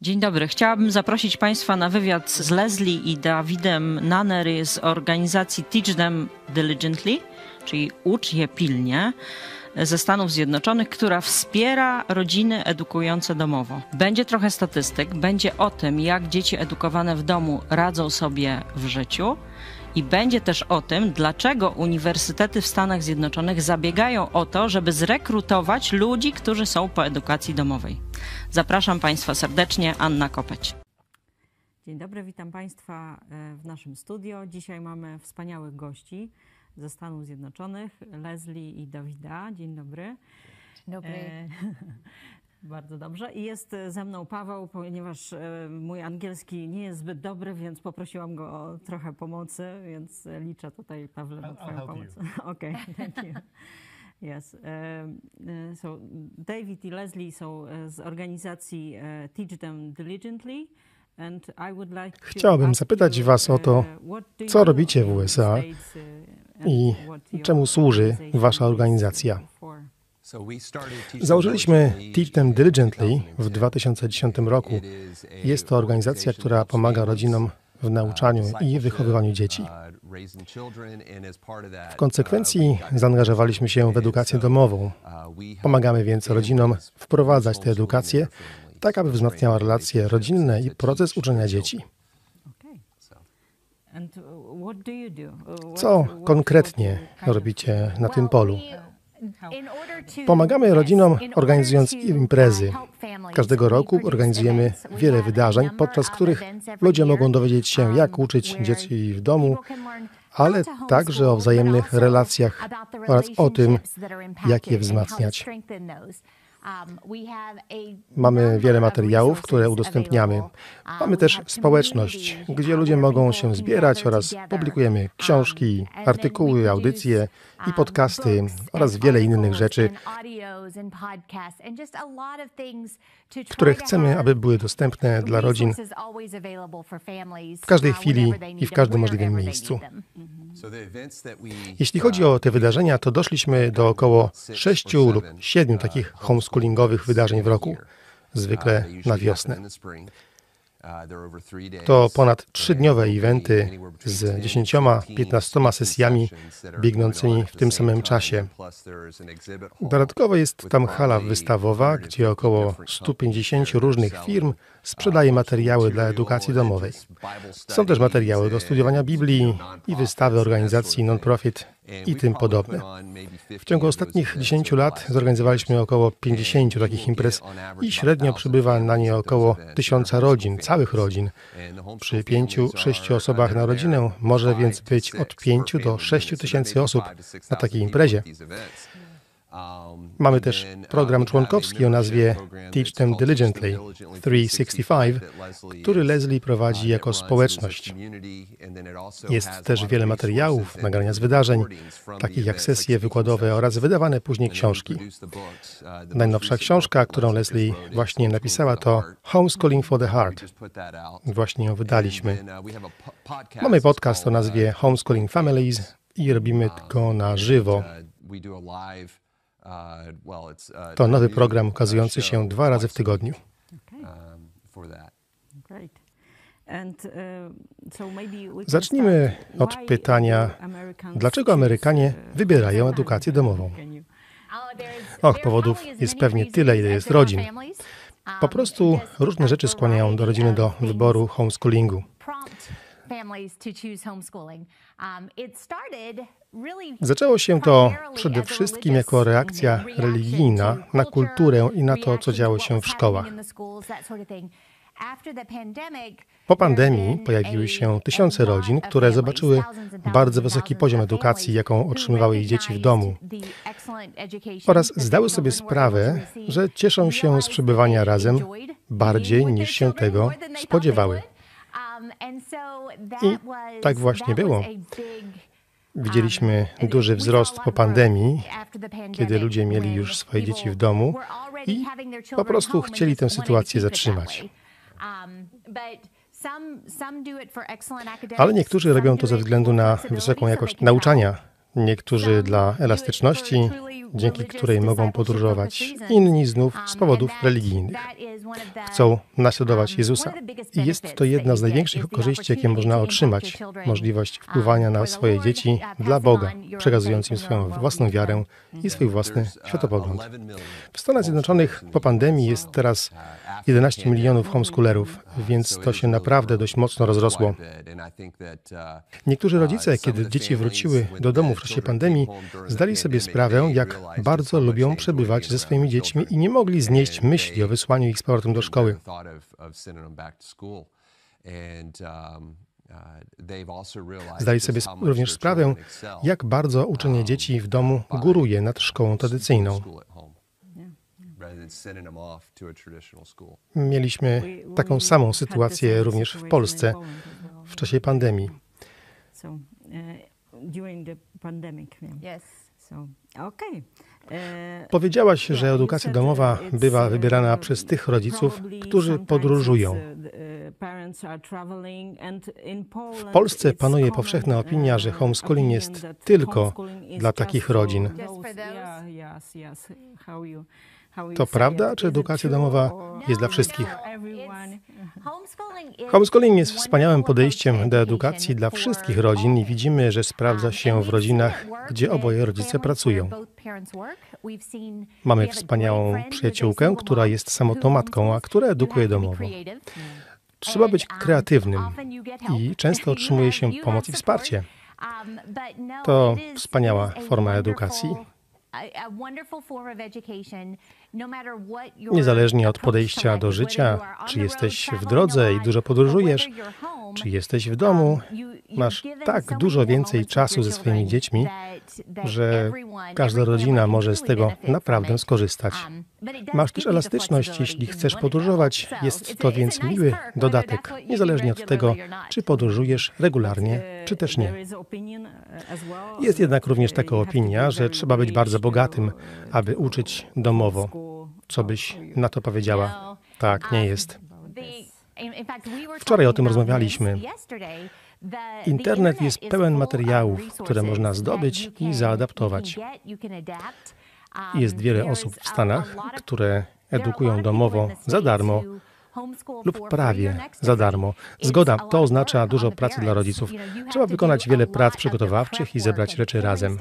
[0.00, 0.48] Dzień dobry.
[0.48, 7.18] Chciałabym zaprosić Państwa na wywiad z Leslie i Dawidem Nanery z organizacji Teach Them Diligently,
[7.64, 9.12] czyli Ucz je pilnie
[9.76, 13.80] ze Stanów Zjednoczonych, która wspiera rodziny edukujące domowo.
[13.92, 19.36] Będzie trochę statystyk, będzie o tym, jak dzieci edukowane w domu radzą sobie w życiu.
[19.96, 25.92] I będzie też o tym, dlaczego uniwersytety w Stanach Zjednoczonych zabiegają o to, żeby zrekrutować
[25.92, 28.00] ludzi, którzy są po edukacji domowej.
[28.50, 30.74] Zapraszam Państwa serdecznie, Anna Kopeć.
[31.86, 34.46] Dzień dobry, witam Państwa e, w naszym studio.
[34.46, 36.30] Dzisiaj mamy wspaniałych gości
[36.76, 39.52] ze Stanów Zjednoczonych, Leslie i Dawida.
[39.52, 40.16] Dzień dobry.
[40.76, 41.48] Dzień dobry.
[42.66, 43.32] E, bardzo dobrze.
[43.32, 48.34] I jest ze mną Paweł, ponieważ e, mój angielski nie jest zbyt dobry, więc poprosiłam
[48.34, 52.08] go o trochę pomocy, więc liczę tutaj, Pawle, na Twoją pomoc.
[52.42, 53.34] Okej, okay, thank you.
[54.22, 54.56] Yes.
[55.74, 55.98] So
[56.38, 58.94] David i Leslie są e, z organizacji
[59.34, 60.66] Teach Them Diligently.
[62.20, 63.84] Chciałbym zapytać Was o to,
[64.48, 65.58] co robicie w USA
[66.66, 66.94] i
[67.42, 69.40] czemu służy Wasza organizacja.
[71.20, 74.80] Założyliśmy Teach Them Diligently w 2010 roku.
[75.44, 77.50] Jest to organizacja, która pomaga rodzinom
[77.82, 79.66] w nauczaniu i wychowywaniu dzieci.
[81.90, 84.90] W konsekwencji zaangażowaliśmy się w edukację domową.
[85.62, 88.26] Pomagamy więc rodzinom wprowadzać tę edukację,
[88.80, 91.78] tak aby wzmacniała relacje rodzinne i proces uczenia dzieci.
[95.76, 98.58] Co konkretnie robicie na tym polu?
[100.26, 102.72] Pomagamy rodzinom organizując imprezy.
[103.34, 106.42] Każdego roku organizujemy wiele wydarzeń, podczas których
[106.80, 109.56] ludzie mogą dowiedzieć się, jak uczyć dzieci w domu,
[110.32, 112.68] ale także o wzajemnych relacjach
[113.08, 113.78] oraz o tym,
[114.46, 115.46] jak je wzmacniać.
[116.66, 116.98] Um,
[118.16, 120.42] Mamy wiele materiałów, które udostępniamy.
[121.00, 127.28] Mamy też społeczność, gdzie ludzie mogą się zbierać oraz publikujemy książki, artykuły, audycje
[127.66, 128.42] i podcasty
[128.72, 129.90] oraz wiele innych rzeczy,
[133.50, 135.74] które chcemy, aby były dostępne dla rodzin
[137.62, 139.80] w każdej chwili i w każdym możliwym miejscu.
[141.78, 147.42] Jeśli chodzi o te wydarzenia, to doszliśmy do około sześciu lub siedmiu takich homeschoolingowych wydarzeń
[147.42, 147.76] w roku,
[148.32, 149.56] zwykle na wiosnę.
[151.84, 156.30] To ponad trzydniowe eventy z 10-15 sesjami
[156.80, 158.46] biegnącymi w tym samym czasie.
[159.80, 164.54] Dodatkowo jest tam hala wystawowa, gdzie około 150 różnych firm
[164.86, 166.92] sprzedaje materiały dla edukacji domowej.
[167.68, 171.66] Są też materiały do studiowania Biblii i wystawy organizacji non-profit
[172.06, 172.80] i tym podobne.
[173.58, 177.40] W ciągu ostatnich 10 lat zorganizowaliśmy około 50 takich imprez
[177.80, 181.30] i średnio przybywa na nie około 1000 rodzin, całych rodzin.
[182.00, 187.04] Przy 5-6 osobach na rodzinę może więc być od 5 do 6 tysięcy osób
[187.50, 188.22] na takiej imprezie.
[190.18, 192.36] Mamy też program członkowski o nazwie
[192.72, 193.78] Teach Them Diligently
[194.20, 195.16] 365,
[195.82, 197.94] który Leslie prowadzi jako społeczność.
[199.28, 201.64] Jest też wiele materiałów, nagrania z wydarzeń,
[202.20, 204.94] takich jak sesje wykładowe oraz wydawane później książki.
[206.14, 210.44] Najnowsza książka, którą Leslie właśnie napisała, to Homeschooling for the Heart.
[211.26, 212.44] Właśnie ją wydaliśmy.
[213.62, 217.76] Mamy podcast o nazwie Homeschooling Families i robimy go na żywo.
[217.76, 219.25] Uh, uh,
[220.94, 223.34] to nowy program ukazujący się dwa razy w tygodniu.
[223.92, 224.50] Um,
[226.68, 230.50] uh, Zacznijmy od pytania,
[231.16, 233.70] dlaczego Amerykanie wybierają edukację domową?
[235.22, 237.40] Oh, Och, powodów jest pewnie tyle, ile jest rodzin.
[238.40, 242.02] Po prostu różne rzeczy skłaniają do rodziny do wyboru homeschoolingu.
[247.00, 252.58] Zaczęło się to przede wszystkim jako reakcja religijna na kulturę i na to, co działo
[252.58, 253.26] się w szkołach.
[256.46, 259.62] Po pandemii pojawiły się tysiące rodzin, które zobaczyły
[260.12, 263.16] bardzo wysoki poziom edukacji, jaką otrzymywały ich dzieci w domu,
[264.66, 268.38] oraz zdały sobie sprawę, że cieszą się z przebywania razem
[268.90, 271.22] bardziej niż się tego spodziewały.
[273.22, 273.38] I
[273.80, 274.64] tak właśnie było.
[275.94, 278.42] Widzieliśmy um, duży wzrost po pandemii,
[279.12, 281.14] kiedy ludzie mieli już swoje dzieci w domu
[281.66, 281.84] i
[282.36, 284.44] po prostu chcieli tę sytuację zatrzymać.
[285.00, 285.48] Um,
[288.36, 293.70] Ale niektórzy robią to ze względu na wysoką jakość nauczania Niektórzy dla elastyczności,
[294.14, 297.96] dzięki której mogą podróżować, inni znów z powodów religijnych.
[298.86, 300.32] Chcą naśladować Jezusa.
[300.74, 305.80] I jest to jedna z największych korzyści, jakie można otrzymać możliwość wpływania na swoje dzieci
[306.00, 308.44] dla Boga, przekazując im swoją własną wiarę
[308.82, 310.22] i swój własny światopogląd.
[310.92, 313.10] W Stanach Zjednoczonych po pandemii jest teraz
[313.66, 315.18] 11 milionów homeschoolerów,
[315.48, 317.54] więc to się naprawdę dość mocno rozrosło.
[319.26, 322.26] Niektórzy rodzice, kiedy dzieci wróciły do domu w czasie pandemii,
[322.66, 327.62] zdali sobie sprawę, jak bardzo lubią przebywać ze swoimi dziećmi i nie mogli znieść myśli
[327.62, 328.96] o wysłaniu ich z powrotem do szkoły.
[334.38, 335.74] Zdali sobie również sprawę,
[336.22, 339.80] jak bardzo uczenie dzieci w domu góruje nad szkołą tradycyjną.
[343.76, 344.42] Mieliśmy
[344.76, 346.92] taką samą sytuację również w Polsce
[347.64, 348.50] w czasie pandemii.
[354.30, 359.96] E, Powiedziałaś, że edukacja domowa bywa wybierana przez tych rodziców, którzy podróżują.
[363.20, 366.72] W Polsce panuje powszechna opinia, że homeschooling jest tylko
[367.18, 368.10] dla takich rodzin.
[371.36, 372.90] To prawda, czy edukacja domowa
[373.28, 373.96] jest dla wszystkich?
[376.08, 381.08] Homeschooling jest wspaniałym podejściem do edukacji dla wszystkich rodzin i widzimy, że sprawdza się w
[381.08, 383.30] rodzinach, gdzie oboje rodzice pracują.
[385.24, 389.44] Mamy wspaniałą przyjaciółkę, która jest samotną matką, a która edukuje domowo.
[390.60, 391.80] Trzeba być kreatywnym
[392.58, 394.62] i często otrzymuje się pomoc i wsparcie.
[396.04, 398.08] To wspaniała forma edukacji.
[402.12, 406.48] Niezależnie od podejścia do życia, czy jesteś w drodze i dużo podróżujesz,
[407.14, 408.20] czy jesteś w domu,
[408.76, 411.46] masz tak dużo więcej czasu ze swoimi dziećmi,
[412.24, 412.72] że
[413.14, 415.74] każda rodzina może z tego naprawdę skorzystać.
[415.84, 416.04] Um,
[416.54, 418.88] masz też elastyczność, jeśli chcesz podróżować.
[419.02, 421.94] Jest to więc miły dodatek, niezależnie od tego,
[422.28, 424.52] czy podróżujesz regularnie, czy też nie.
[426.20, 429.12] Jest jednak również taka opinia, że trzeba być bardzo bogatym,
[429.52, 431.05] aby uczyć domowo.
[431.48, 433.16] Co byś na to powiedziała?
[433.38, 434.18] Tak, nie jest.
[436.00, 437.18] Wczoraj o tym rozmawialiśmy.
[438.66, 442.78] Internet jest pełen materiałów, które można zdobyć i zaadaptować.
[444.54, 448.62] Jest wiele osób w Stanach, które edukują domowo za darmo
[449.64, 451.14] lub prawie za darmo.
[451.42, 453.50] Zgoda to oznacza dużo pracy dla rodziców.
[453.90, 456.78] Trzeba wykonać wiele prac przygotowawczych i zebrać rzeczy razem.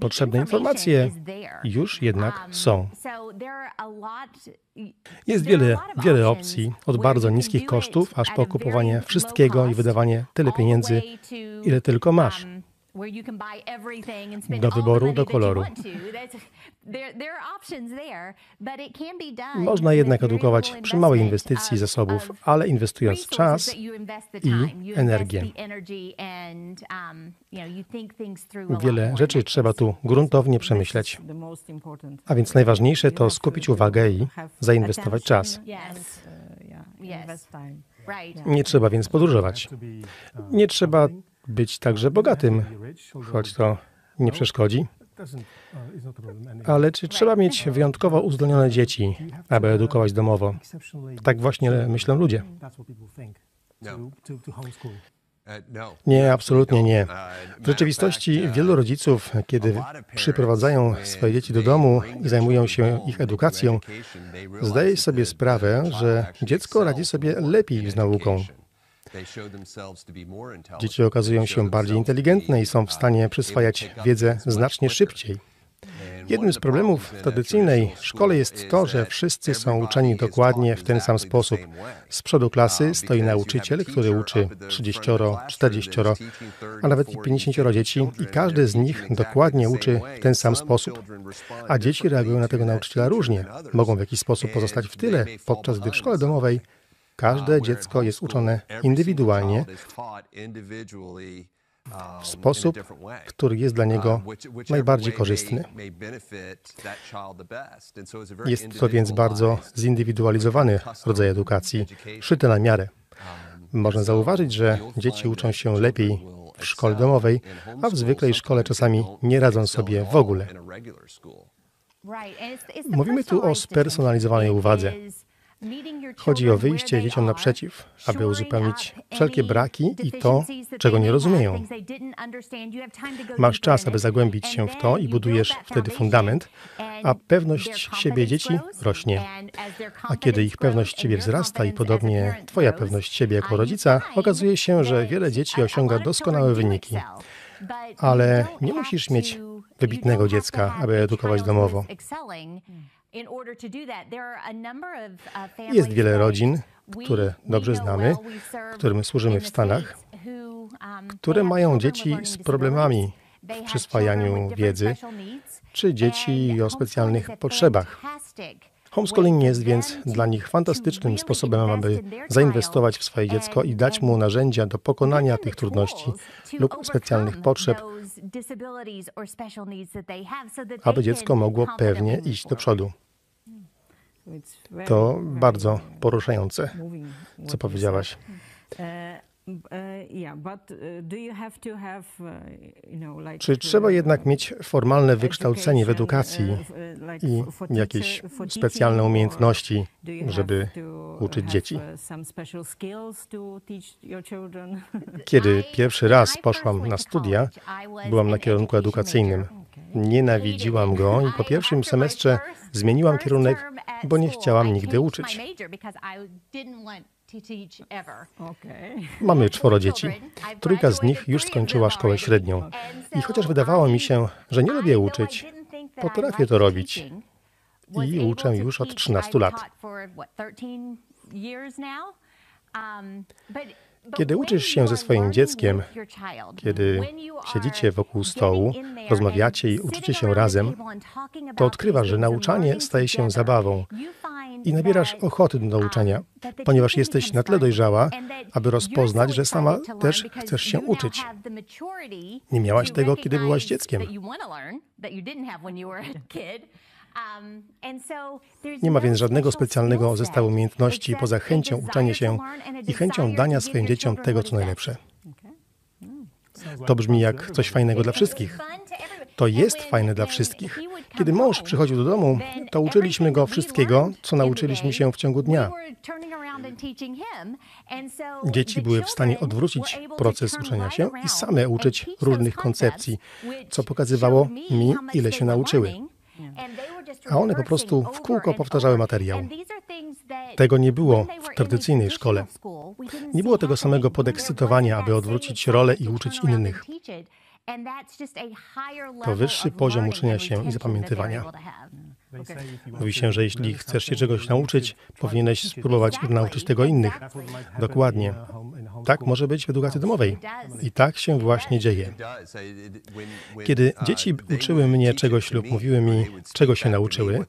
[0.00, 1.10] Potrzebne informacje
[1.64, 2.88] już jednak um, są.
[5.26, 10.52] Jest wiele, wiele opcji, od bardzo niskich kosztów, aż po kupowanie wszystkiego i wydawanie tyle
[10.52, 11.02] pieniędzy,
[11.64, 12.44] ile tylko masz.
[12.44, 12.62] Um,
[14.60, 15.64] do wyboru, do koloru.
[19.56, 23.90] Można jednak edukować przy małej inwestycji zasobów, ale inwestując czas i
[24.94, 25.42] energię.
[26.90, 27.32] Um,
[28.80, 31.20] Wiele rzeczy trzeba tu gruntownie przemyśleć.
[32.26, 34.26] A więc najważniejsze to skupić uwagę i
[34.60, 35.60] zainwestować czas.
[38.46, 39.68] Nie trzeba więc podróżować.
[40.50, 41.08] Nie trzeba
[41.48, 42.64] być także bogatym,
[43.32, 43.76] choć to
[44.18, 44.86] nie przeszkodzi.
[46.66, 49.16] Ale czy trzeba mieć wyjątkowo uzdolnione dzieci,
[49.48, 50.54] aby edukować domowo?
[51.22, 52.42] Tak właśnie myślą ludzie.
[56.06, 57.06] Nie, absolutnie nie.
[57.60, 59.74] W rzeczywistości wielu rodziców, kiedy
[60.14, 63.80] przyprowadzają swoje dzieci do domu i zajmują się ich edukacją,
[64.60, 68.44] zdaje sobie sprawę, że dziecko radzi sobie lepiej z nauką.
[70.80, 75.38] Dzieci okazują się bardziej inteligentne i są w stanie przyswajać wiedzę znacznie szybciej.
[76.28, 81.00] Jednym z problemów w tradycyjnej szkole jest to, że wszyscy są uczeni dokładnie w ten
[81.00, 81.60] sam sposób.
[82.08, 85.00] Z przodu klasy stoi nauczyciel, który uczy 30,
[85.48, 85.90] 40,
[86.82, 91.02] a nawet i 50 dzieci i każdy z nich dokładnie uczy w ten sam sposób.
[91.68, 93.44] A dzieci reagują na tego nauczyciela różnie.
[93.72, 96.60] Mogą w jakiś sposób pozostać w tyle, podczas gdy w szkole domowej
[97.16, 99.64] Każde dziecko jest uczone indywidualnie
[102.22, 102.78] w sposób,
[103.26, 104.22] który jest dla niego
[104.70, 105.64] najbardziej korzystny.
[108.46, 111.86] Jest to więc bardzo zindywidualizowany rodzaj edukacji,
[112.20, 112.88] szyty na miarę.
[113.72, 116.26] Można zauważyć, że dzieci uczą się lepiej
[116.58, 117.40] w szkole domowej,
[117.82, 120.46] a w zwykłej szkole czasami nie radzą sobie w ogóle.
[122.90, 124.92] Mówimy tu o spersonalizowanej uwadze.
[126.16, 130.44] Chodzi o wyjście dzieciom naprzeciw, aby uzupełnić wszelkie braki i to,
[130.78, 131.64] czego nie rozumieją.
[133.38, 136.48] Masz czas, aby zagłębić się w to i budujesz wtedy fundament,
[137.04, 139.22] a pewność siebie dzieci rośnie.
[140.02, 144.84] A kiedy ich pewność siebie wzrasta i podobnie Twoja pewność siebie jako rodzica, okazuje się,
[144.84, 146.96] że wiele dzieci osiąga doskonałe wyniki.
[147.98, 149.38] Ale nie musisz mieć
[149.80, 151.84] wybitnego dziecka, aby edukować domowo.
[155.72, 156.58] Jest wiele rodzin,
[157.04, 158.14] które dobrze znamy,
[158.74, 159.98] którym służymy w Stanach,
[161.20, 164.96] które mają dzieci z problemami w przyswajaniu wiedzy,
[165.72, 168.00] czy dzieci o specjalnych potrzebach.
[168.92, 174.16] Homeschooling jest więc dla nich fantastycznym sposobem, aby zainwestować w swoje dziecko i dać mu
[174.16, 176.12] narzędzia do pokonania tych trudności
[176.58, 177.82] lub specjalnych potrzeb,
[180.82, 182.92] aby dziecko mogło pewnie iść do przodu.
[184.86, 186.70] To bardzo poruszające,
[187.48, 188.18] co powiedziałaś.
[193.38, 197.44] Czy trzeba jednak mieć formalne wykształcenie w edukacji uh, i
[197.74, 199.86] jakieś specjalne umiejętności,
[200.26, 200.68] żeby
[201.20, 201.78] uczyć dzieci?
[205.24, 207.48] Kiedy pierwszy raz poszłam na studia,
[208.10, 209.44] byłam na kierunku edukacyjnym.
[209.94, 212.38] Nienawidziłam go i po pierwszym semestrze
[212.72, 213.72] zmieniłam kierunek,
[214.04, 215.40] bo nie chciałam nigdy uczyć.
[219.20, 220.06] Mamy czworo dzieci.
[220.60, 222.70] Trójka z nich już skończyła szkołę średnią.
[223.16, 225.46] I chociaż wydawało mi się, że nie lubię uczyć,
[226.00, 227.04] potrafię to robić.
[228.06, 229.54] I uczę już od 13 lat.
[234.16, 235.82] Kiedy uczysz się ze swoim dzieckiem,
[236.56, 237.00] kiedy
[237.52, 238.72] siedzicie wokół stołu,
[239.10, 240.72] rozmawiacie i uczycie się razem,
[241.56, 243.84] to odkrywasz, że nauczanie staje się zabawą
[244.64, 246.22] i nabierasz ochoty do nauczania,
[246.64, 248.10] ponieważ jesteś na tyle dojrzała,
[248.52, 251.24] aby rozpoznać, że sama też chcesz się uczyć.
[252.52, 254.02] Nie miałaś tego, kiedy byłaś dzieckiem.
[258.82, 262.38] Nie ma więc żadnego specjalnego zestawu umiejętności poza chęcią uczenia się
[262.88, 264.96] i chęcią dania swoim dzieciom tego, co najlepsze.
[266.86, 268.58] To brzmi jak coś fajnego dla wszystkich.
[269.36, 270.80] To jest fajne dla wszystkich.
[271.18, 272.38] Kiedy mąż przychodził do domu,
[272.70, 275.70] to uczyliśmy go wszystkiego, co nauczyliśmy się w ciągu dnia.
[278.44, 283.18] Dzieci były w stanie odwrócić proces uczenia się i same uczyć różnych koncepcji,
[283.70, 285.94] co pokazywało mi, ile się nauczyły.
[287.30, 289.40] A one po prostu w kółko powtarzały materiał.
[290.56, 292.46] Tego nie było w tradycyjnej szkole.
[293.34, 296.84] Nie było tego samego podekscytowania, aby odwrócić rolę i uczyć innych.
[299.24, 301.44] To wyższy poziom uczenia się i zapamiętywania.
[302.86, 307.20] Mówi się, że jeśli chcesz się czegoś nauczyć, powinieneś spróbować nauczyć tego innych.
[307.78, 308.34] Dokładnie.
[309.04, 310.38] Tak może być w edukacji domowej.
[310.82, 312.14] I tak się właśnie dzieje.
[313.64, 317.46] Kiedy dzieci uczyły mnie czegoś lub mówiły mi, czego się nauczyły,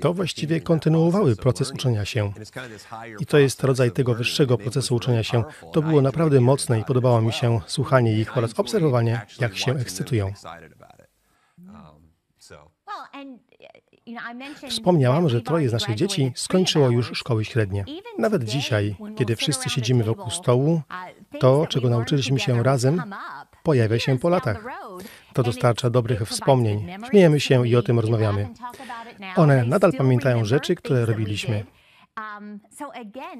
[0.00, 2.32] to właściwie kontynuowały proces uczenia się.
[3.20, 5.44] I to jest rodzaj tego wyższego procesu uczenia się.
[5.72, 10.32] To było naprawdę mocne i podobało mi się słuchanie ich oraz obserwowanie, jak się ekscytują.
[14.68, 17.84] Wspomniałam, że troje z naszych dzieci skończyło już szkoły średnie.
[18.18, 23.02] Nawet dzisiaj, kiedy wszyscy siedzimy wokół stołu, uh, to, czego nauczyliśmy się razem,
[23.62, 24.64] pojawia się po latach.
[25.32, 26.86] To dostarcza dobrych wspomnień.
[27.10, 28.48] Śmiejemy się i o tym rozmawiamy.
[29.36, 31.64] One nadal pamiętają rzeczy, które robiliśmy.
[32.18, 32.60] Um,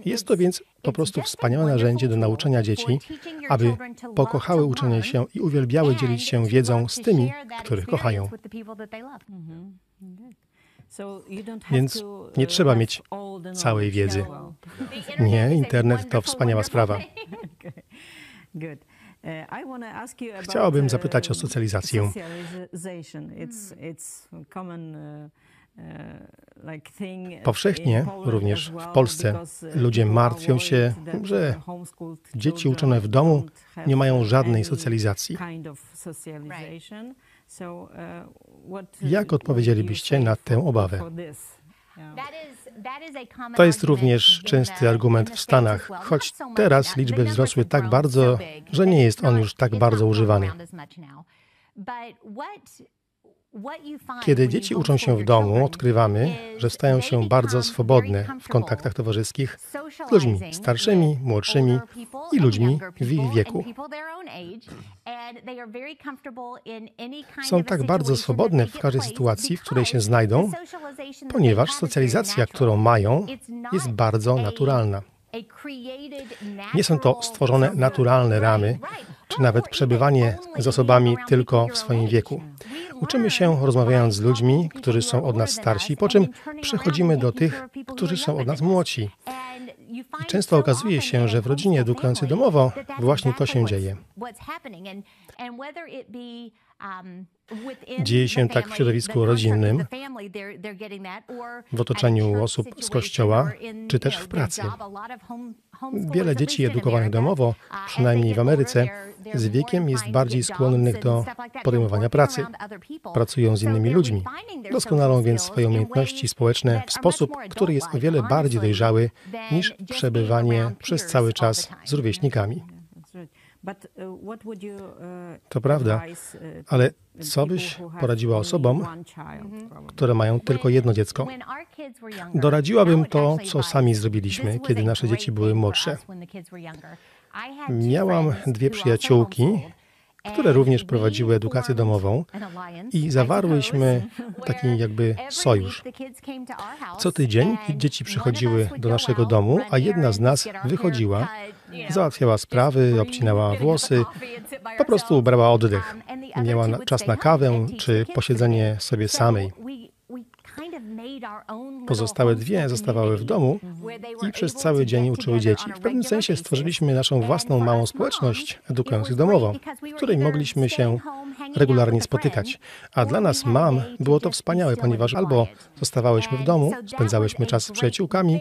[0.05, 3.01] Jest to więc po prostu wspaniałe narzędzie do nauczania dzieci,
[3.49, 3.77] aby
[4.17, 7.33] pokochały uczenie się i uwielbiały dzielić się wiedzą z tymi,
[7.65, 8.29] których kochają.
[11.71, 12.05] Więc
[12.37, 13.03] nie uh, trzeba mieć
[13.55, 14.25] całej wiedzy.
[15.21, 16.99] Nie, internet to wspaniała sprawa.
[19.25, 22.11] Uh, Chciałabym zapytać o uh, socjalizację.
[27.45, 29.41] Powszechnie, również w Polsce,
[29.75, 31.61] ludzie martwią się, że
[32.35, 33.47] dzieci uczone w domu
[33.87, 35.37] nie mają żadnej socjalizacji.
[37.61, 41.11] Uh, Jak odpowiedzielibyście na tę obawę?
[43.57, 48.39] To jest również częsty argument w Stanach, choć teraz liczby wzrosły tak bardzo,
[48.73, 50.51] że nie jest on już tak bardzo używany.
[54.25, 59.59] Kiedy dzieci uczą się w domu, odkrywamy, że stają się bardzo swobodne w kontaktach towarzyskich
[60.09, 61.79] z ludźmi starszymi, młodszymi
[62.33, 63.65] i ludźmi w ich wieku.
[67.45, 70.51] Są tak bardzo swobodne w każdej sytuacji, w której się znajdą,
[71.33, 73.27] ponieważ socjalizacja, którą mają,
[73.73, 75.03] jest bardzo naturalna.
[76.75, 78.79] Nie są to stworzone naturalne ramy,
[79.29, 82.43] czy nawet przebywanie z osobami tylko w swoim wieku.
[83.01, 86.27] Uczymy się rozmawiając z ludźmi, którzy są od nas starsi, po czym
[86.61, 89.11] przechodzimy do tych, którzy są od nas młodsi.
[90.23, 93.97] I często okazuje się, że w rodzinie edukującej domowo właśnie to się dzieje.
[98.03, 99.85] Dzieje się tak w środowisku rodzinnym,
[101.73, 103.53] w otoczeniu osób z kościoła,
[103.89, 104.63] czy też w pracy.
[105.93, 107.55] Wiele dzieci edukowanych domowo,
[107.87, 108.89] przynajmniej w Ameryce,
[109.35, 111.25] z wiekiem jest bardziej skłonnych do
[111.65, 112.47] podejmowania pracy.
[113.15, 114.25] Pracują z innymi ludźmi.
[114.73, 119.11] Doskonalą więc swoje umiejętności społeczne w sposób, który jest o wiele bardziej dojrzały
[119.53, 122.78] niż przebywanie przez cały czas z rówieśnikami.
[125.49, 126.03] To prawda,
[126.69, 128.87] ale co byś poradziła osobom,
[129.87, 131.27] które mają tylko jedno dziecko?
[132.35, 135.97] Doradziłabym to, co sami zrobiliśmy, kiedy nasze dzieci były młodsze.
[137.69, 139.45] Miałam dwie przyjaciółki,
[140.33, 142.25] które również prowadziły edukację domową
[142.93, 144.07] i zawarłyśmy
[144.47, 145.83] taki jakby sojusz.
[146.99, 151.29] Co tydzień dzieci przychodziły do naszego domu, a jedna z nas wychodziła,
[151.89, 154.05] załatwiała sprawy, obcinała włosy,
[154.79, 155.97] po prostu brała oddech.
[156.45, 159.53] Miała czas na kawę czy posiedzenie sobie samej.
[161.87, 163.61] Pozostałe dwie zostawały w domu
[164.29, 165.73] i przez cały dzień uczyły dzieci.
[165.77, 169.53] W pewnym sensie stworzyliśmy naszą własną małą społeczność edukujących domowo,
[169.93, 170.99] w której mogliśmy się
[171.57, 172.59] regularnie spotykać.
[172.95, 177.73] A dla nas, mam, było to wspaniałe, ponieważ albo zostawałyśmy w domu, spędzałyśmy czas z
[177.73, 178.41] przyjaciółkami,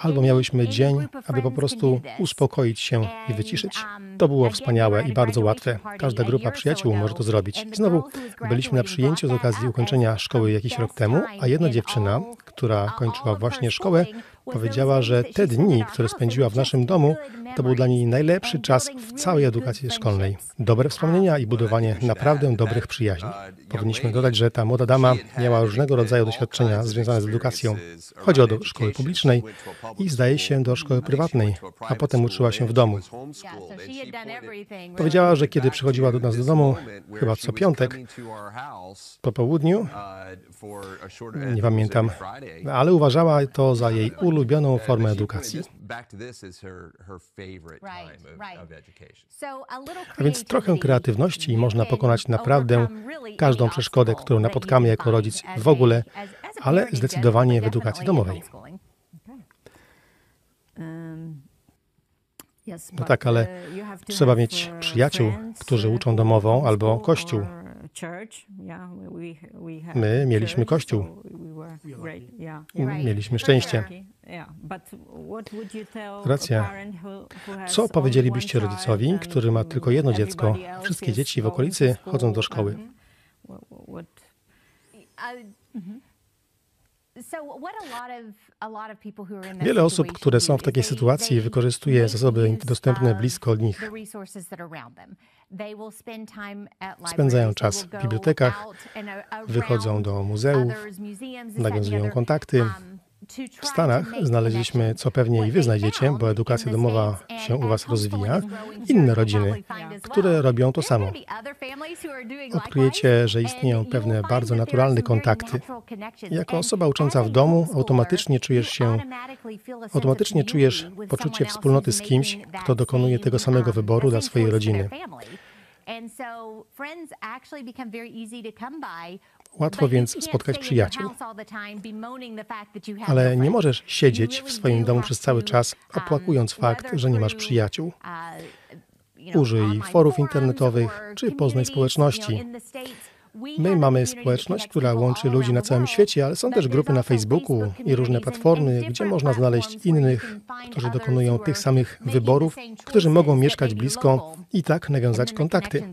[0.00, 3.78] albo miałyśmy dzień, aby po prostu uspokoić się i wyciszyć.
[4.18, 5.78] To było wspaniałe i bardzo łatwe.
[5.98, 7.66] Każda grupa przyjaciół może to zrobić.
[7.72, 8.04] Znowu
[8.48, 13.34] byliśmy na przyjęciu z okazji ukończenia szkoły jakiś rok temu, a jedna dziewczyna, która kończyła
[13.34, 14.06] właśnie szkołę,
[14.52, 17.16] powiedziała, że te dni, które spędziła w naszym domu,
[17.56, 20.36] to był dla niej najlepszy czas w całej edukacji szkolnej.
[20.58, 23.28] Dobre wspomnienia i budowanie naprawdę dobrych przyjaźni.
[23.68, 27.76] Powinniśmy dodać, że ta młoda dama miała różnego rodzaju doświadczenia związane z edukacją.
[28.16, 29.42] Chodziła do szkoły publicznej
[29.98, 32.98] i zdaje się do szkoły prywatnej, a potem uczyła się w domu.
[34.96, 36.76] Powiedziała, że kiedy przychodziła do nas do domu,
[37.14, 37.98] chyba co piątek,
[39.20, 39.88] po południu,
[41.54, 42.10] nie pamiętam,
[42.72, 45.60] ale uważała to za jej ulubioną formę edukacji.
[50.18, 52.88] A więc trochę kreatywności i można pokonać naprawdę
[53.38, 56.04] każdą przeszkodę, którą napotkamy jako rodzic w ogóle,
[56.60, 58.42] ale zdecydowanie w edukacji domowej.
[62.92, 63.46] No tak, ale
[64.06, 67.40] trzeba mieć przyjaciół, którzy uczą domową albo kościół.
[69.94, 71.04] My mieliśmy kościół.
[73.04, 73.84] Mieliśmy szczęście.
[76.24, 76.72] Racja.
[77.68, 82.42] Co powiedzielibyście rodzicowi, który ma tylko jedno dziecko, a wszystkie dzieci w okolicy chodzą do
[82.42, 82.78] szkoły?
[89.60, 93.90] Wiele osób, które są w takiej sytuacji, wykorzystuje zasoby dostępne blisko od nich.
[97.06, 98.66] Spędzają czas w bibliotekach,
[99.46, 100.72] wychodzą do muzeów,
[101.58, 102.64] nawiązują kontakty.
[103.60, 108.40] W Stanach znaleźliśmy, co pewnie i wy znajdziecie, bo edukacja domowa się u was rozwija,
[108.88, 109.62] inne rodziny,
[110.02, 111.12] które robią to samo.
[112.54, 115.60] Odkryjecie, że istnieją pewne bardzo naturalne kontakty.
[116.30, 118.98] Jako osoba ucząca w domu automatycznie czujesz się,
[119.94, 124.88] automatycznie czujesz poczucie wspólnoty z kimś, kto dokonuje tego samego wyboru dla swojej rodziny.
[129.58, 131.10] Łatwo więc spotkać przyjaciół.
[133.06, 137.20] Ale nie możesz siedzieć w swoim domu przez cały czas, um, opłakując fakt, że nie
[137.20, 137.86] masz przyjaciół.
[137.86, 142.44] Uh, Użyj forów internetowych czy poznaj społeczności.
[143.58, 147.72] My mamy społeczność, która łączy ludzi na całym świecie, ale są też grupy na Facebooku
[147.84, 150.36] i różne platformy, gdzie można znaleźć innych,
[150.70, 155.92] którzy dokonują tych samych wyborów, którzy mogą mieszkać blisko i tak nawiązać kontakty.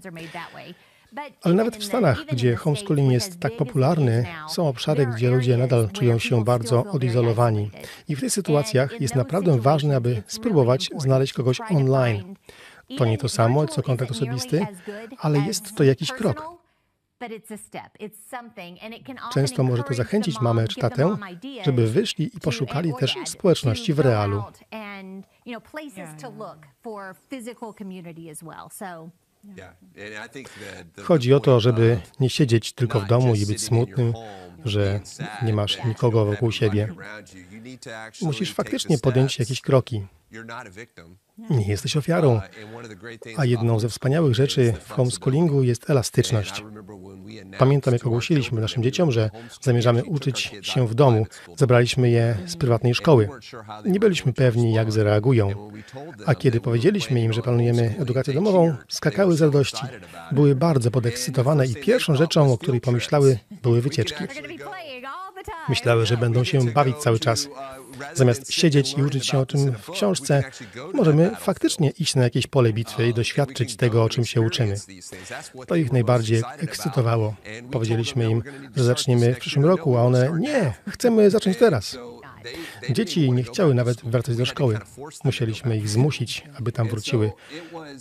[1.44, 6.20] Ale nawet w Stanach, gdzie homeschooling jest tak popularny, są obszary, gdzie ludzie nadal czują
[6.20, 7.72] się bardzo odizolowani.
[8.08, 12.36] I w tych sytuacjach jest naprawdę ważne, aby spróbować znaleźć kogoś online.
[12.98, 14.68] To nie to samo, co kontakt osobisty,
[15.20, 16.64] ale jest to jakiś krok.
[19.34, 21.18] Często może to zachęcić mamę czy tatę,
[21.66, 24.44] żeby wyszli i poszukali też społeczności w realu.
[31.04, 34.14] Chodzi o to, żeby nie siedzieć tylko w domu i być smutnym,
[34.66, 35.00] że
[35.44, 36.94] nie masz nikogo wokół siebie.
[38.22, 40.06] Musisz faktycznie podjąć jakieś kroki.
[41.50, 42.42] Nie jesteś ofiarą.
[43.38, 46.64] A jedną ze wspaniałych rzeczy w homeschoolingu jest elastyczność.
[47.58, 49.30] Pamiętam, jak ogłosiliśmy naszym dzieciom, że
[49.62, 51.26] zamierzamy uczyć się w domu.
[51.58, 53.30] Zabraliśmy je z prywatnej szkoły.
[53.86, 55.72] Nie byliśmy pewni, jak zareagują.
[56.26, 59.86] A kiedy powiedzieliśmy im, że planujemy edukację domową, skakały z radości.
[60.32, 64.24] Były bardzo podekscytowane i pierwszą rzeczą, o której pomyślały, były wycieczki.
[65.70, 67.48] Myślały, że będą się bawić cały czas.
[68.14, 70.44] Zamiast siedzieć i uczyć się o tym w książce,
[70.94, 74.76] możemy faktycznie iść na jakieś pole bitwy i doświadczyć tego, o czym się uczymy.
[75.68, 77.36] To ich najbardziej ekscytowało.
[77.72, 78.44] Powiedzieliśmy im,
[78.76, 81.98] że zaczniemy w przyszłym roku, a one nie, chcemy zacząć teraz.
[82.90, 84.80] Dzieci nie chciały nawet wracać do szkoły.
[85.24, 87.32] Musieliśmy ich zmusić, aby tam wróciły.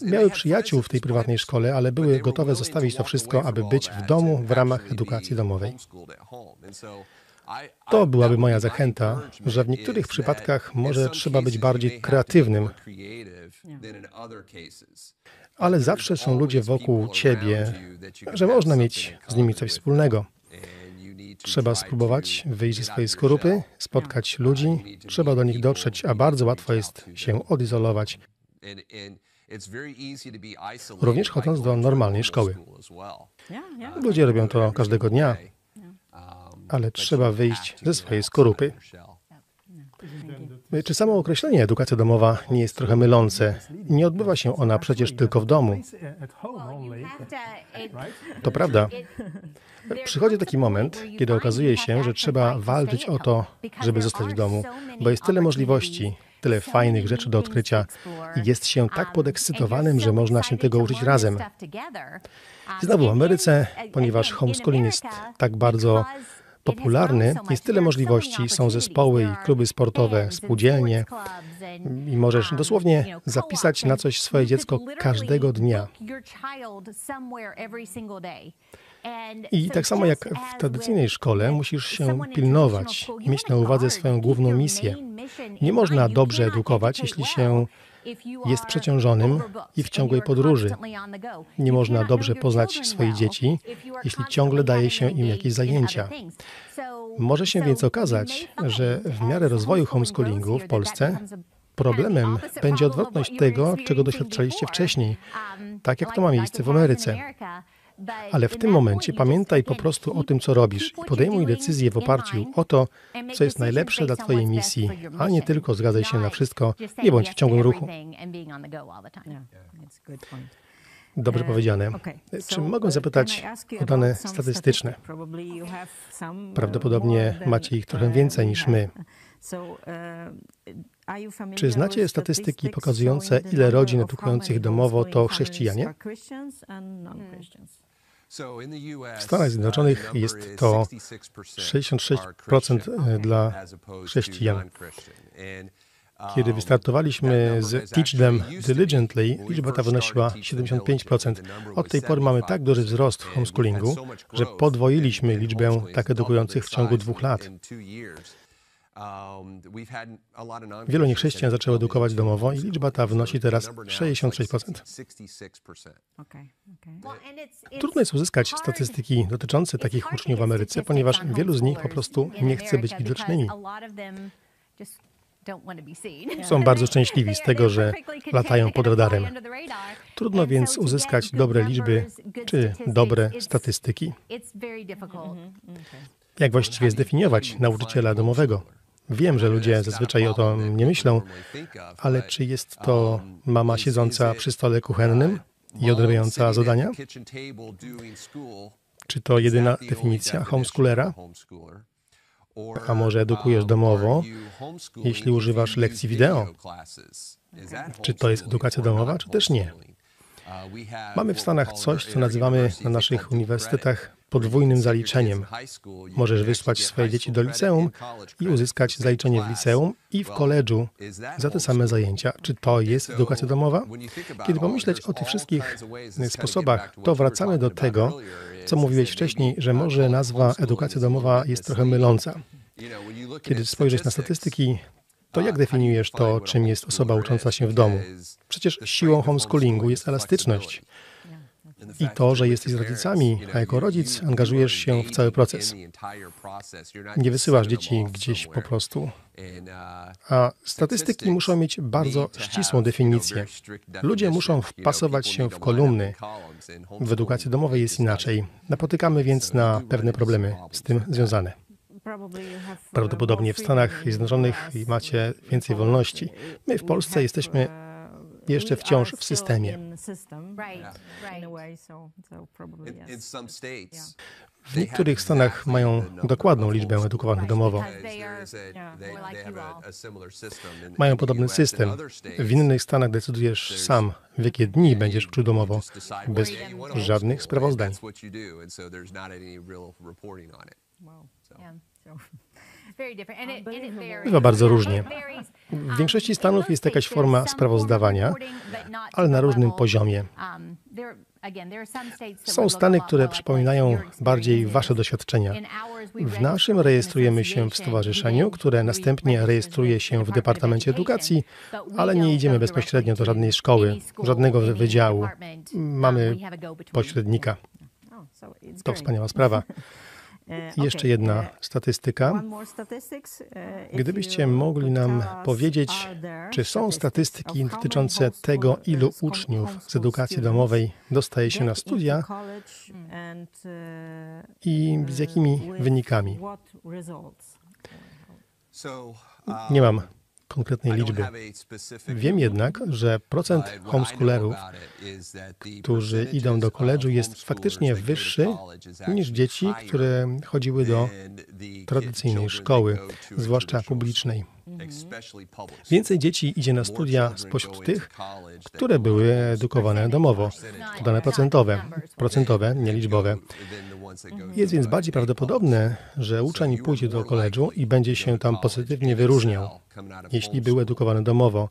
[0.02, 4.07] Miały przyjaciół w tej prywatnej szkole, ale były gotowe zostawić to wszystko, aby być w
[4.07, 5.74] domu w ramach edukacji domowej.
[7.90, 12.68] To byłaby moja zachęta, że w niektórych przypadkach może trzeba być bardziej kreatywnym,
[15.57, 17.72] ale zawsze są ludzie wokół ciebie,
[18.33, 20.24] że można mieć z nimi coś wspólnego.
[21.42, 26.72] Trzeba spróbować wyjść ze swojej skorupy, spotkać ludzi, trzeba do nich dotrzeć, a bardzo łatwo
[26.72, 28.18] jest się odizolować.
[31.00, 32.57] Również chodząc do normalnej szkoły.
[34.02, 35.37] Ludzie robią to każdego dnia
[36.72, 38.72] ale trzeba wyjść ze swojej skorupy.
[40.85, 43.54] Czy samo określenie edukacja domowa nie jest trochę mylące?
[43.90, 45.82] Nie odbywa się ona przecież tylko w domu.
[48.42, 48.88] To prawda.
[50.04, 53.46] Przychodzi taki moment, kiedy okazuje się, że trzeba walczyć o to,
[53.82, 54.64] żeby zostać w domu,
[55.00, 57.87] bo jest tyle możliwości, tyle fajnych rzeczy do odkrycia
[58.37, 61.38] i jest się tak podekscytowanym, że można się tego uczyć razem.
[62.80, 65.04] Znowu w Ameryce, ponieważ homeschooling jest
[65.38, 66.04] tak bardzo
[66.64, 68.48] popularny, jest tyle możliwości.
[68.48, 71.05] Są zespoły i kluby sportowe, spółdzielnie
[72.07, 75.88] i możesz dosłownie zapisać na coś swoje dziecko każdego dnia.
[79.53, 84.55] I tak samo jak w tradycyjnej szkole, musisz się pilnować mieć na uwadze swoją główną
[84.55, 84.96] misję.
[85.62, 87.66] Nie można dobrze edukować, jeśli się
[88.47, 89.41] jest przeciążonym
[89.77, 90.75] i w ciągłej podróży.
[91.59, 93.59] Nie można dobrze poznać swoich dzieci,
[94.05, 96.09] jeśli ciągle daje się im jakieś zajęcia.
[97.19, 101.19] Może się więc okazać, że w miarę rozwoju homeschoolingu w Polsce
[101.75, 105.17] problemem będzie odwrotność tego, czego doświadczaliście wcześniej,
[105.83, 107.35] tak jak to ma miejsce w Ameryce.
[108.33, 111.97] Ale w tym momencie pamiętaj po prostu o tym, co robisz i podejmuj decyzje w
[111.97, 112.88] oparciu o to,
[113.35, 117.31] co jest najlepsze dla Twojej misji, a nie tylko zgadzaj się na wszystko, nie bądź
[117.31, 117.88] w ciągłym ruchu.
[121.17, 121.91] Dobrze powiedziane.
[122.47, 123.45] Czy mogę zapytać
[123.81, 124.95] o dane statystyczne?
[126.55, 128.88] Prawdopodobnie macie ich trochę więcej niż my.
[131.55, 135.95] Czy znacie statystyki pokazujące, ile rodzin edukujących domowo to chrześcijanie?
[139.18, 140.87] W Stanach Zjednoczonych jest to
[141.59, 143.64] 66% dla
[144.07, 144.71] chrześcijan.
[146.35, 151.35] Kiedy wystartowaliśmy z Teach Them Diligently, liczba ta wynosiła 75%.
[151.75, 153.97] Od tej pory mamy tak duży wzrost w homeschoolingu,
[154.33, 157.49] że podwoiliśmy liczbę tak edukujących w ciągu dwóch lat.
[159.03, 159.61] Um,
[160.88, 164.83] Wielu niechrześcijan zaczęło edukować domowo i liczba ta wynosi teraz 66%.
[167.81, 172.31] Trudno jest uzyskać statystyki dotyczące takich uczniów w Ameryce, ponieważ wielu z nich po prostu
[172.43, 173.49] nie chce być widocznymi.
[176.43, 177.93] Są bardzo szczęśliwi z tego, że
[178.33, 179.27] latają pod radarem.
[180.15, 182.07] Trudno więc uzyskać dobre liczby
[182.47, 184.12] czy dobre statystyki.
[186.38, 188.62] Jak właściwie zdefiniować nauczyciela domowego?
[189.11, 191.23] Wiem, że ludzie zazwyczaj o to nie myślą,
[191.99, 195.41] ale czy jest to mama siedząca przy stole kuchennym
[195.81, 196.91] i odrabiająca zadania?
[199.07, 201.15] Czy to jedyna definicja homeschoolera?
[202.87, 204.23] A może edukujesz domowo,
[204.97, 206.47] jeśli używasz lekcji wideo?
[208.03, 209.73] Czy to jest edukacja domowa, czy też nie?
[211.17, 215.47] Mamy w Stanach coś, co nazywamy na naszych uniwersytetach podwójnym zaliczeniem.
[216.16, 217.90] Możesz wysłać swoje dzieci do liceum
[218.40, 220.88] i uzyskać zaliczenie w liceum i w koledżu
[221.38, 222.33] za te same zajęcia.
[222.42, 223.83] Czy to jest edukacja domowa?
[224.47, 225.79] Kiedy pomyśleć o tych wszystkich
[226.29, 228.18] sposobach, to wracamy do tego,
[228.66, 232.40] co mówiłeś wcześniej, że może nazwa edukacja domowa jest trochę myląca.
[233.42, 234.79] Kiedy spojrzysz na statystyki,
[235.33, 238.01] to jak definiujesz to, czym jest osoba ucząca się w domu?
[238.49, 240.83] Przecież siłą homeschoolingu jest elastyczność
[242.01, 245.75] i to, że jesteś z rodzicami, a jako rodzic angażujesz się w cały proces.
[247.16, 249.11] Nie wysyłasz dzieci gdzieś po prostu.
[250.29, 253.47] A statystyki muszą mieć bardzo ścisłą definicję.
[254.03, 256.14] Ludzie muszą wpasować się w kolumny.
[257.01, 258.45] W edukacji domowej jest inaczej.
[258.68, 261.53] Napotykamy więc na pewne problemy z tym związane.
[262.92, 266.29] Prawdopodobnie w Stanach Zjednoczonych macie więcej wolności.
[266.66, 267.68] My w Polsce jesteśmy
[268.48, 269.78] jeszcze wciąż w systemie.
[274.64, 277.85] W niektórych stanach mają dokładną liczbę edukowanych domowo.
[280.98, 281.90] Mają podobny system.
[282.38, 285.81] W innych stanach decydujesz sam, w jakie dni będziesz uczył domowo,
[286.28, 286.52] bez
[286.96, 287.92] żadnych sprawozdań.
[294.24, 295.05] Bywa bardzo różnie.
[295.72, 298.35] W większości stanów jest jakaś forma sprawozdawania,
[299.12, 300.24] ale na różnym poziomie.
[302.44, 305.52] Są stany, które przypominają bardziej Wasze doświadczenia.
[306.14, 311.44] W naszym rejestrujemy się w stowarzyszeniu, które następnie rejestruje się w Departamencie Edukacji,
[311.96, 315.28] ale nie idziemy bezpośrednio do żadnej szkoły, żadnego wydziału.
[315.74, 316.37] Mamy
[316.92, 317.56] pośrednika.
[318.85, 319.62] To wspaniała sprawa.
[320.48, 322.42] E, jeszcze jedna statystyka.
[323.57, 326.09] E, Gdybyście mogli nam powiedzieć,
[326.50, 332.24] czy są statystyki dotyczące tego, ilu uczniów z edukacji domowej dostaje się na studia
[334.64, 336.38] i z jakimi wynikami?
[339.70, 340.02] Nie mam
[340.53, 341.27] konkretnej liczby.
[342.09, 344.55] Wiem jednak, że procent homeschoolerów,
[345.83, 348.47] którzy idą do koledżu, jest faktycznie wyższy
[349.09, 351.09] niż dzieci, które chodziły do
[351.87, 352.99] tradycyjnej szkoły,
[353.37, 354.45] zwłaszcza publicznej.
[355.90, 358.11] Więcej dzieci idzie na studia spośród tych,
[358.64, 360.51] które były edukowane domowo.
[360.98, 361.83] To dane procentowe,
[362.16, 363.37] procentowe, nieliczbowe.
[364.57, 369.70] Jest więc bardziej prawdopodobne, że uczeń pójdzie do koledżu i będzie się tam pozytywnie wyróżniał,
[370.33, 371.68] jeśli był edukowany domowo,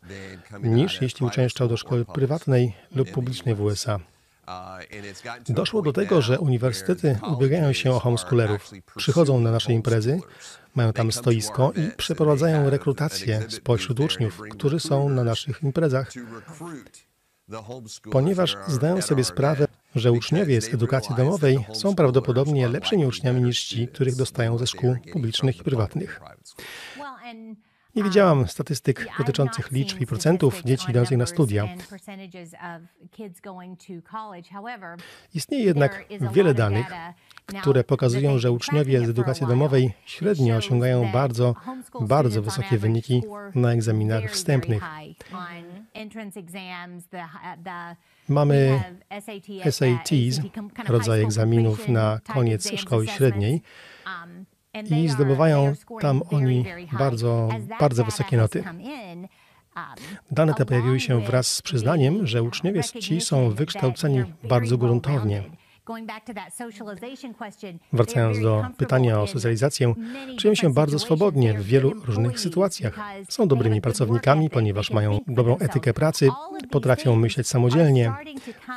[0.62, 4.00] niż jeśli uczęszczał do szkoły prywatnej lub publicznej w USA.
[5.48, 8.70] Doszło do tego, że uniwersytety ubiegają się o homeschoolerów.
[8.96, 10.20] Przychodzą na nasze imprezy,
[10.74, 16.12] mają tam stoisko i przeprowadzają rekrutację spośród uczniów, którzy są na naszych imprezach,
[18.10, 23.88] ponieważ zdają sobie sprawę, że uczniowie z edukacji domowej są prawdopodobnie lepszymi uczniami niż ci,
[23.88, 26.20] których dostają ze szkół publicznych i prywatnych.
[27.94, 31.68] Nie widziałam statystyk dotyczących liczb i procentów dzieci idących na studia.
[35.34, 36.86] Istnieje jednak wiele danych,
[37.46, 41.54] które pokazują, że uczniowie z edukacji domowej średnio osiągają bardzo,
[42.00, 43.22] bardzo wysokie wyniki
[43.54, 44.82] na egzaminach wstępnych.
[48.28, 48.82] Mamy
[49.70, 50.40] SATs,
[50.88, 53.62] rodzaj egzaminów na koniec szkoły średniej
[54.90, 56.64] i zdobywają tam oni
[56.98, 57.48] bardzo,
[57.80, 58.64] bardzo wysokie noty.
[60.30, 65.42] Dane te pojawiły się wraz z przyznaniem, że uczniowie ci są wykształceni bardzo gruntownie.
[67.92, 69.94] Wracając do pytania o socjalizację,
[70.38, 72.98] czują się bardzo swobodnie w wielu różnych sytuacjach.
[73.28, 76.28] Są dobrymi pracownikami, ponieważ mają dobrą etykę pracy,
[76.70, 78.12] potrafią myśleć samodzielnie.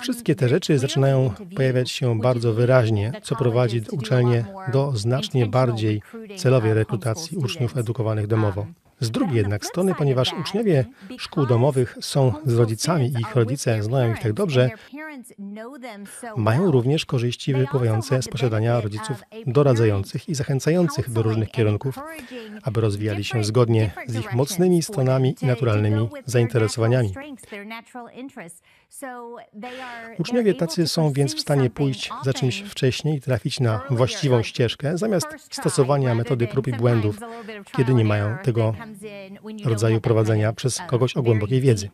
[0.01, 6.01] Wszystkie te rzeczy zaczynają pojawiać się bardzo wyraźnie, co prowadzi uczelnię do znacznie bardziej
[6.38, 8.65] celowej rekrutacji uczniów edukowanych domowo.
[8.99, 10.86] Z drugiej jednak strony, ponieważ uczniowie
[11.17, 14.69] szkół domowych są z rodzicami i ich rodzice znają ich tak dobrze,
[16.38, 21.99] mają również korzyści wypływające z posiadania rodziców doradzających i zachęcających do różnych kierunków,
[22.63, 27.13] aby rozwijali się zgodnie z ich mocnymi stronami i naturalnymi zainteresowaniami.
[30.19, 34.98] Uczniowie tacy są więc w stanie pójść za czymś wcześniej i trafić na właściwą ścieżkę,
[34.98, 37.19] zamiast stosowania metody prób i błędów,
[37.78, 38.74] kiedy nie mają tego
[39.65, 41.89] rodzaju prowadzenia przez kogoś o głębokiej wiedzy.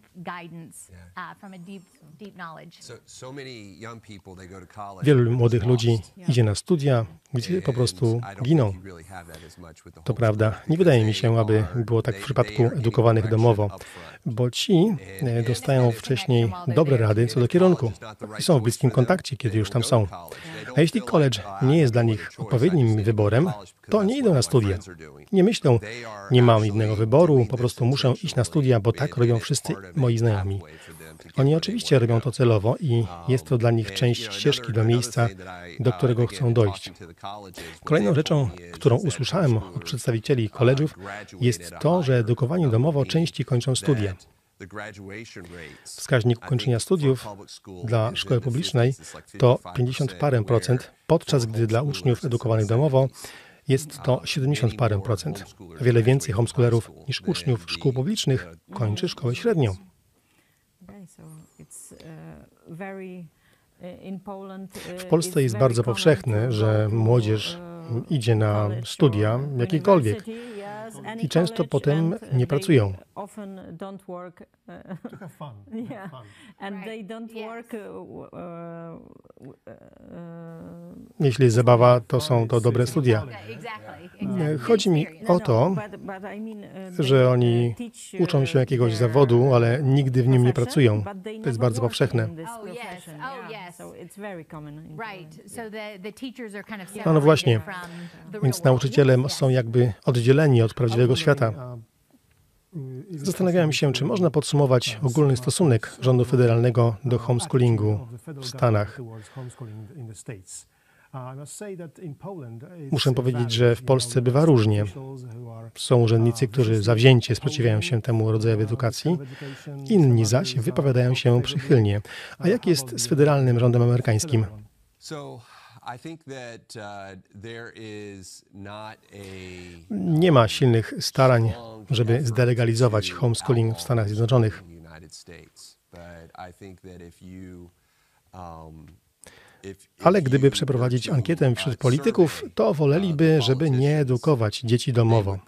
[5.03, 8.73] Wielu młodych ludzi idzie na studia, gdzie po prostu giną.
[10.03, 10.61] To prawda.
[10.69, 13.69] Nie wydaje mi się, aby było tak w przypadku edukowanych domowo,
[14.25, 17.91] bo ci e, dostają wcześniej dobre rady co do kierunku
[18.39, 20.07] i są w bliskim kontakcie, kiedy już tam są.
[20.75, 23.51] A jeśli college nie jest dla nich odpowiednim wyborem,
[23.89, 24.77] to nie idą na studia.
[25.31, 25.79] Nie myślą,
[26.31, 30.17] nie mam innego wyboru, po prostu muszę iść na studia, bo tak robią wszyscy moi
[30.17, 30.61] znajomi.
[31.37, 35.27] Oni oczywiście robią to celowo i jest to dla nich część ścieżki do miejsca,
[35.79, 36.91] do którego chcą dojść.
[37.83, 40.95] Kolejną rzeczą, którą usłyszałem od przedstawicieli koledżów,
[41.41, 44.15] jest to, że edukowanie domowo częściej kończą studia.
[45.83, 47.27] Wskaźnik ukończenia studiów
[47.83, 48.93] dla szkoły publicznej
[49.37, 53.07] to 50 parę procent, podczas gdy dla uczniów edukowanych domowo
[53.67, 55.45] jest to 70 parę procent.
[55.81, 59.90] Wiele więcej homeschoolerów niż uczniów szkół publicznych kończy szkołę średnią.
[64.97, 67.59] W Polsce jest bardzo powszechne, że młodzież
[68.09, 70.23] idzie na studia jakiekolwiek
[71.21, 72.93] i często potem nie pracują.
[81.19, 83.25] Jeśli jest zabawa, to są to dobre studia.
[84.61, 85.75] Chodzi mi o to,
[86.99, 87.75] że oni
[88.19, 91.03] uczą się jakiegoś zawodu, ale nigdy w nim nie pracują.
[91.43, 92.29] To jest bardzo powszechne.
[97.05, 97.61] No, no właśnie.
[98.43, 101.77] Więc nauczyciele są jakby oddzieleni od prawdziwego świata.
[103.15, 108.99] Zastanawiałem się, czy można podsumować ogólny stosunek rządu federalnego do homeschoolingu w Stanach.
[112.91, 114.85] Muszę powiedzieć, że w Polsce bywa różnie.
[115.77, 119.17] Są urzędnicy, którzy zawzięcie sprzeciwiają się temu rodzajowi edukacji,
[119.89, 122.01] inni zaś wypowiadają się przychylnie.
[122.39, 124.45] A jak jest z federalnym rządem amerykańskim?
[129.89, 131.53] Nie ma silnych starań,
[131.89, 134.63] żeby zdelegalizować homeschooling w Stanach Zjednoczonych.
[140.03, 145.39] Ale gdyby przeprowadzić ankietę wśród polityków, to woleliby, żeby nie edukować dzieci domowo.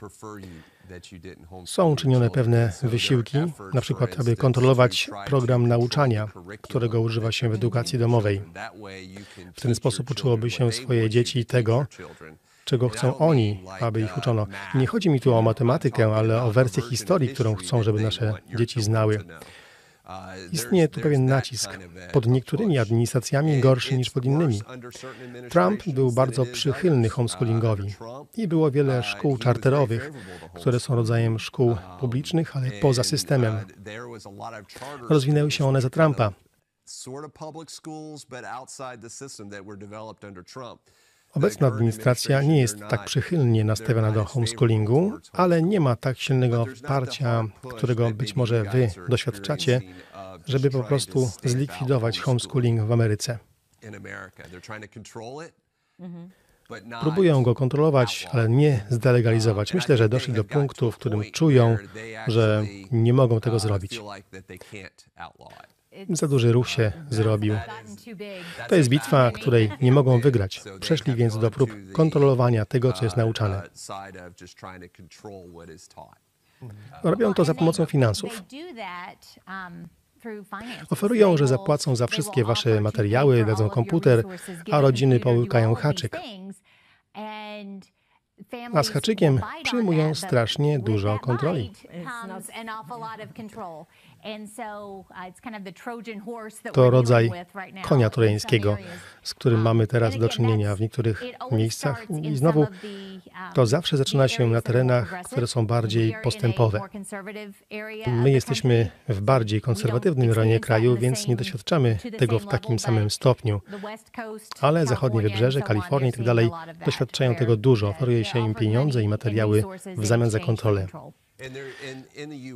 [1.66, 3.38] Są czynione pewne wysiłki,
[3.74, 6.28] na przykład, aby kontrolować program nauczania,
[6.62, 8.42] którego używa się w edukacji domowej.
[9.54, 11.86] W ten sposób uczyłoby się swoje dzieci tego,
[12.66, 14.48] czego chcą oni, aby ich uczono.
[14.76, 18.82] Nie chodzi mi tu o matematykę, ale o wersję historii, którą chcą, żeby nasze dzieci
[18.82, 19.20] znały.
[20.52, 21.80] Istnieje tu pewien nacisk,
[22.12, 24.62] pod niektórymi administracjami gorszy niż pod innymi.
[25.50, 27.96] Trump był bardzo przychylny homeschoolingowi
[28.38, 30.12] i było wiele szkół czarterowych,
[30.56, 33.66] które są rodzajem szkół publicznych, ale poza systemem.
[35.10, 36.34] Rozwinęły się one za Trumpa.
[41.34, 47.44] Obecna administracja nie jest tak przychylnie nastawiona do homeschoolingu, ale nie ma tak silnego wsparcia,
[47.78, 49.82] którego być może wy doświadczacie,
[50.48, 53.40] żeby po prostu zlikwidować homeschooling w Ameryce.
[57.02, 59.74] Próbują go kontrolować, ale nie zdelegalizować.
[59.74, 61.78] Myślę, że doszli do punktu, w którym czują,
[62.28, 64.00] że nie mogą tego zrobić.
[66.10, 67.56] Za duży ruch się zrobił.
[68.70, 70.62] To jest bitwa, której nie mogą wygrać.
[70.80, 73.62] Przeszli więc do prób kontrolowania tego, co jest nauczane.
[77.04, 78.44] Robią to za pomocą finansów.
[80.90, 84.24] Oferują, że zapłacą za wszystkie wasze materiały, dadzą komputer,
[84.72, 86.18] a rodziny połykają haczyk.
[88.74, 91.72] A z haczykiem przyjmują strasznie dużo kontroli.
[96.74, 97.32] To rodzaj
[97.82, 98.78] konia trojańskiego,
[99.24, 102.06] z którym mamy teraz do czynienia w niektórych miejscach.
[102.24, 102.70] I znowu um,
[103.54, 106.80] to zawsze zaczyna się na terenach, które są bardziej postępowe.
[108.08, 113.62] My jesteśmy w bardziej konserwatywnym rejonie kraju, więc nie doświadczamy tego w takim samym stopniu.
[114.62, 116.50] Ale zachodnie wybrzeże, Kalifornia tak dalej
[116.86, 117.88] doświadczają tego dużo.
[117.90, 119.64] Oferuje się im pieniądze i materiały
[119.98, 120.88] w zamian za kontrolę.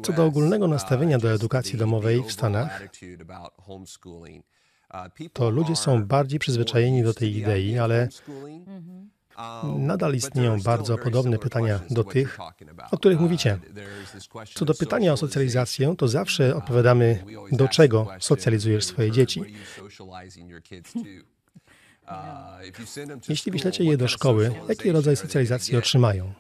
[0.04, 2.82] Co do ogólnego nastawienia do edukacji domowej w Stanach,
[5.34, 8.10] to ludzie są bardziej przyzwyczajeni do tej idei, ale
[9.78, 12.38] nadal istnieją bardzo podobne pytania do tych,
[12.92, 13.60] o których mówicie.
[14.54, 19.42] Co do pytania o socjalizację, to zawsze odpowiadamy, do czego socjalizujesz swoje dzieci.
[23.30, 26.34] Jeśli wyślecie je do szkoły, jaki rodzaj socjalizacji otrzymają?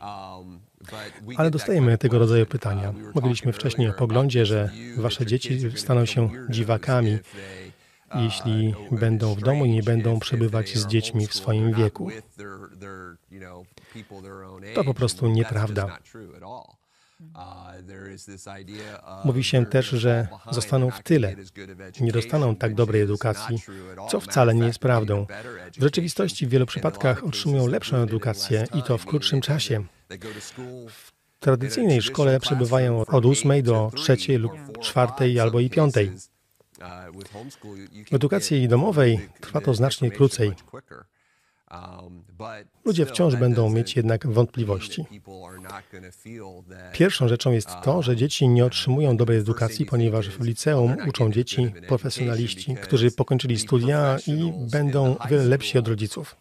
[1.38, 2.94] Ale dostajemy tego rodzaju pytania.
[3.16, 7.20] Mówiliśmy wcześniej o poglądzie, że wasze dzieci staną się dziwakami.
[8.16, 12.10] jeśli będą w domu i nie będą przebywać z dziećmi w swoim wieku.
[14.76, 15.98] To po prostu nieprawda.
[19.26, 21.36] Mówi się też, że zostaną w tyle,
[22.00, 23.58] nie dostaną tak dobrej edukacji,
[24.10, 25.26] co wcale nie jest prawdą.
[25.78, 29.84] W rzeczywistości w wielu przypadkach otrzymują lepszą edukację i to w krótszym czasie.
[30.90, 34.52] W tradycyjnej szkole przebywają od 8 do 3 lub
[34.82, 35.94] 4 albo i 5.
[38.12, 40.54] W edukacji domowej trwa to znacznie krócej.
[42.86, 45.06] Ludzie wciąż będą mieć jednak wątpliwości.
[46.94, 51.72] Pierwszą rzeczą jest to, że dzieci nie otrzymują dobrej edukacji, ponieważ w liceum uczą dzieci
[51.88, 56.36] profesjonaliści, którzy pokończyli studia i będą wiele lepsi od rodziców.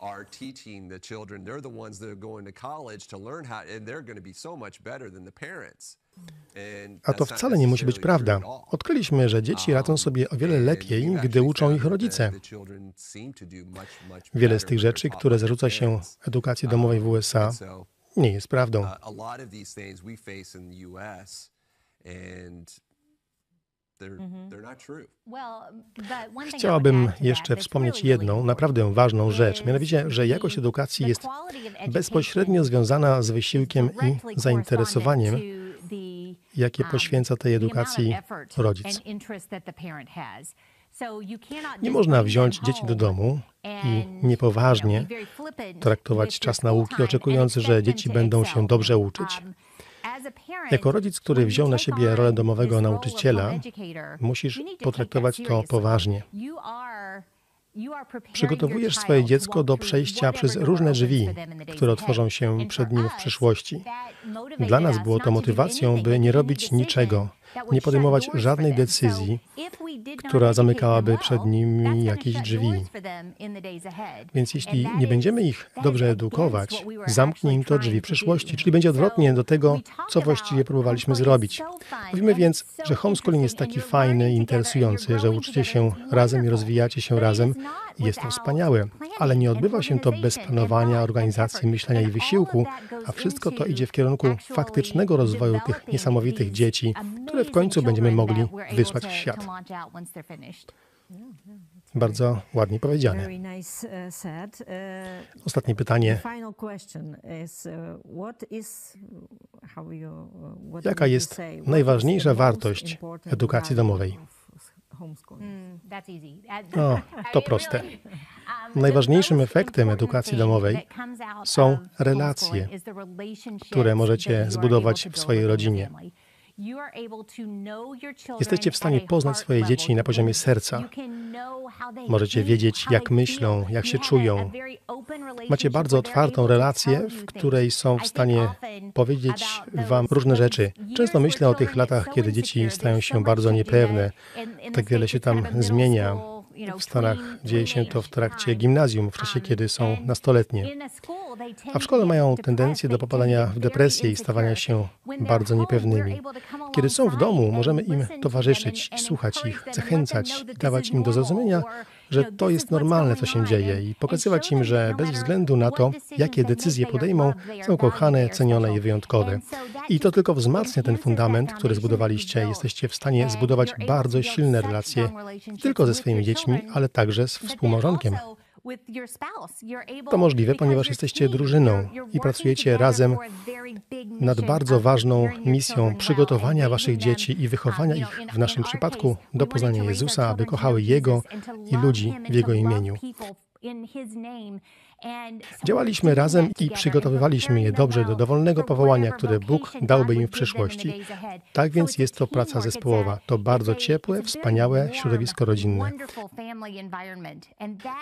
[7.04, 8.40] A to wcale nie musi być prawda.
[8.70, 12.32] Odkryliśmy, że dzieci radzą sobie o wiele lepiej, gdy uczą ich rodzice.
[14.34, 17.52] Wiele z tych rzeczy, które zarzuca się edukacji domowej w USA,
[18.16, 18.86] nie jest prawdą.
[26.56, 31.22] Chciałabym jeszcze wspomnieć jedną naprawdę ważną rzecz, mianowicie, że jakość edukacji jest
[31.88, 35.40] bezpośrednio związana z wysiłkiem i zainteresowaniem,
[36.56, 38.14] jakie poświęca tej edukacji
[38.56, 39.00] rodzic.
[41.82, 45.06] Nie można wziąć dzieci do domu i niepoważnie
[45.80, 49.42] traktować czas nauki, oczekując, że dzieci będą się dobrze uczyć.
[50.70, 53.52] Jako rodzic, który wziął na siebie rolę domowego nauczyciela,
[54.20, 56.22] musisz potraktować to poważnie.
[58.32, 61.28] Przygotowujesz swoje dziecko do przejścia przez różne drzwi,
[61.72, 63.84] które otworzą się przed nim w przyszłości.
[64.58, 67.28] Dla nas było to motywacją, by nie robić niczego,
[67.72, 69.38] nie podejmować żadnej decyzji,
[70.28, 72.72] która zamykałaby przed nimi jakieś drzwi.
[74.34, 79.34] Więc jeśli nie będziemy ich dobrze edukować, zamknie im to drzwi przyszłości, czyli będzie odwrotnie
[79.34, 79.80] do tego,
[80.10, 81.62] co właściwie próbowaliśmy zrobić.
[82.12, 87.00] Mówimy więc, że homeschooling jest taki fajny i interesujący, że uczycie się razem i rozwijacie
[87.00, 87.54] się razem.
[87.98, 88.88] Jest to wspaniałe,
[89.18, 92.66] ale nie odbywa się to bez planowania, organizacji, myślenia i wysiłku,
[93.06, 96.94] a wszystko to idzie w kierunku faktycznego rozwoju tych niesamowitych dzieci,
[97.36, 99.46] które w końcu będziemy mogli wysłać w świat.
[101.94, 103.28] Bardzo ładnie powiedziane.
[105.46, 106.20] Ostatnie pytanie.
[110.84, 114.18] Jaka jest najważniejsza wartość edukacji domowej?
[116.76, 117.00] O,
[117.32, 117.82] to proste.
[118.74, 120.86] Najważniejszym efektem edukacji domowej
[121.44, 122.68] są relacje,
[123.60, 125.90] które możecie zbudować w swojej rodzinie.
[128.38, 130.88] Jesteście w stanie poznać swoje dzieci na poziomie serca.
[132.08, 134.50] Możecie wiedzieć, jak myślą, jak się czują.
[135.48, 138.48] Macie bardzo otwartą relację, w której są w stanie
[138.94, 139.44] powiedzieć
[139.88, 140.72] Wam różne rzeczy.
[140.96, 144.12] Często myślę o tych latach, kiedy dzieci stają się bardzo niepewne.
[144.72, 146.35] Tak wiele się tam zmienia.
[146.78, 150.76] W Stanach dzieje się to w trakcie gimnazjum, w czasie kiedy są nastoletnie.
[151.74, 154.88] A w szkole mają tendencję do popadania w depresję i stawania się
[155.20, 156.20] bardzo niepewnymi.
[156.74, 161.62] Kiedy są w domu, możemy im towarzyszyć, słuchać ich, zachęcać, dawać im do zrozumienia,
[162.10, 165.90] że to jest normalne, co się dzieje i pokazywać im, że bez względu na to,
[166.18, 167.32] jakie decyzje podejmą,
[167.66, 169.40] są kochane, cenione i wyjątkowe.
[169.88, 172.48] I to tylko wzmacnia ten fundament, który zbudowaliście.
[172.48, 175.08] Jesteście w stanie zbudować bardzo silne relacje
[175.46, 178.16] nie tylko ze swoimi dziećmi, ale także z współmałżonkiem.
[180.10, 183.16] To możliwe, ponieważ jesteście drużyną i pracujecie razem
[184.20, 189.84] nad bardzo ważną misją przygotowania waszych dzieci i wychowania ich, w naszym przypadku, do poznania
[189.84, 191.22] Jezusa, aby kochały Jego
[191.70, 192.94] i ludzi w Jego imieniu.
[195.64, 200.92] Działaliśmy razem i przygotowywaliśmy je dobrze do dowolnego powołania, które Bóg dałby im w przyszłości.
[201.52, 203.18] Tak więc jest to praca zespołowa.
[203.26, 205.92] To bardzo ciepłe, wspaniałe środowisko rodzinne.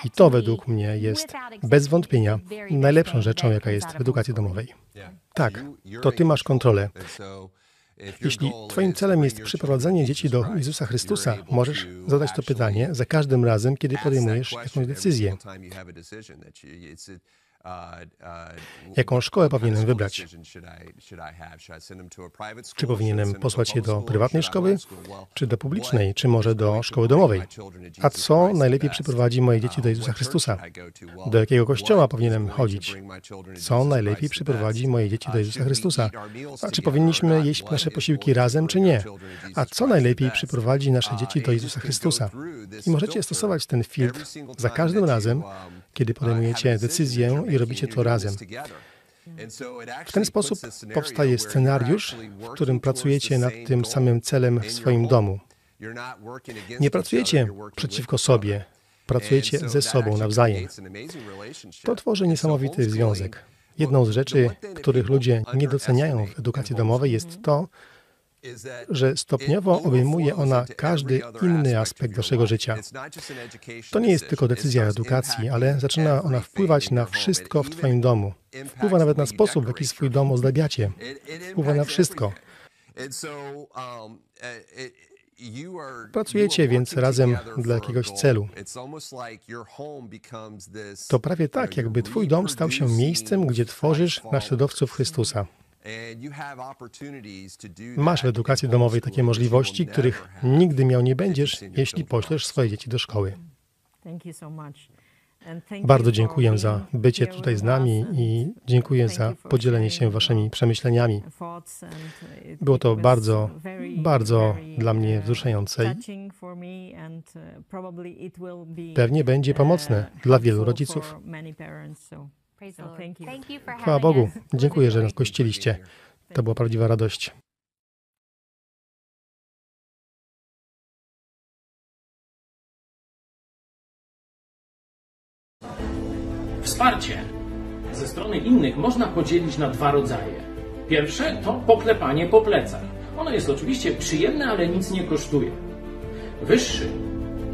[0.04, 1.32] I to według mnie jest
[1.62, 2.38] bez wątpienia
[2.70, 4.68] najlepszą rzeczą, jaka jest w edukacji domowej.
[5.34, 5.64] Tak,
[6.02, 6.88] to ty masz kontrolę.
[8.20, 13.44] Jeśli Twoim celem jest przyprowadzenie dzieci do Jezusa Chrystusa, możesz zadać to pytanie za każdym
[13.44, 15.36] razem, kiedy podejmujesz jakąś decyzję.
[18.96, 20.26] Jaką szkołę powinienem wybrać?
[22.76, 24.76] Czy powinienem posłać je do prywatnej szkoły,
[25.34, 27.42] czy do publicznej, czy może do szkoły domowej?
[28.02, 30.58] A co najlepiej przyprowadzi moje dzieci do Jezusa Chrystusa?
[31.26, 32.94] Do jakiego kościoła powinienem chodzić?
[33.60, 36.10] Co najlepiej przyprowadzi moje dzieci do Jezusa Chrystusa?
[36.62, 39.04] A czy powinniśmy jeść nasze posiłki razem, czy nie?
[39.54, 42.30] A co najlepiej przyprowadzi nasze dzieci do Jezusa Chrystusa?
[42.86, 44.24] I możecie stosować ten filtr
[44.58, 45.42] za każdym razem,
[45.94, 48.34] kiedy podejmujecie decyzję i robicie to razem.
[50.06, 50.58] W ten sposób
[50.94, 55.40] powstaje scenariusz, w którym pracujecie nad tym samym celem w swoim domu.
[56.80, 58.64] Nie pracujecie przeciwko sobie,
[59.06, 60.68] pracujecie ze sobą nawzajem.
[61.82, 63.44] To tworzy niesamowity związek.
[63.78, 67.68] Jedną z rzeczy, których ludzie nie doceniają w edukacji domowej, jest to,
[68.88, 72.76] że stopniowo obejmuje ona każdy inny aspekt waszego życia.
[73.90, 78.34] To nie jest tylko decyzja edukacji, ale zaczyna ona wpływać na wszystko w Twoim domu.
[78.68, 80.90] Wpływa nawet na sposób, w jaki swój dom ozdabiacie.
[81.52, 82.32] Wpływa na wszystko.
[86.12, 88.48] Pracujecie więc razem dla jakiegoś celu.
[91.08, 95.46] To prawie tak, jakby Twój dom stał się miejscem, gdzie tworzysz naśladowców Chrystusa.
[97.96, 102.90] Masz w edukacji domowej takie możliwości, których nigdy miał nie będziesz, jeśli poślesz swoje dzieci
[102.90, 103.34] do szkoły.
[105.84, 111.22] Bardzo dziękuję za bycie tutaj z nami i dziękuję za podzielenie się Waszymi przemyśleniami.
[112.60, 113.50] Było to bardzo,
[113.96, 115.94] bardzo dla mnie wzruszające
[118.78, 121.16] i pewnie będzie pomocne dla wielu rodziców.
[123.80, 124.30] Chwała Bogu.
[124.54, 125.78] Dziękuję, że nas gościliście.
[126.32, 127.30] To była prawdziwa radość.
[136.62, 137.24] Wsparcie
[137.92, 140.34] ze strony innych można podzielić na dwa rodzaje.
[140.88, 142.82] Pierwsze to poklepanie po plecach.
[143.18, 145.50] Ono jest oczywiście przyjemne, ale nic nie kosztuje.
[146.42, 146.88] Wyższy,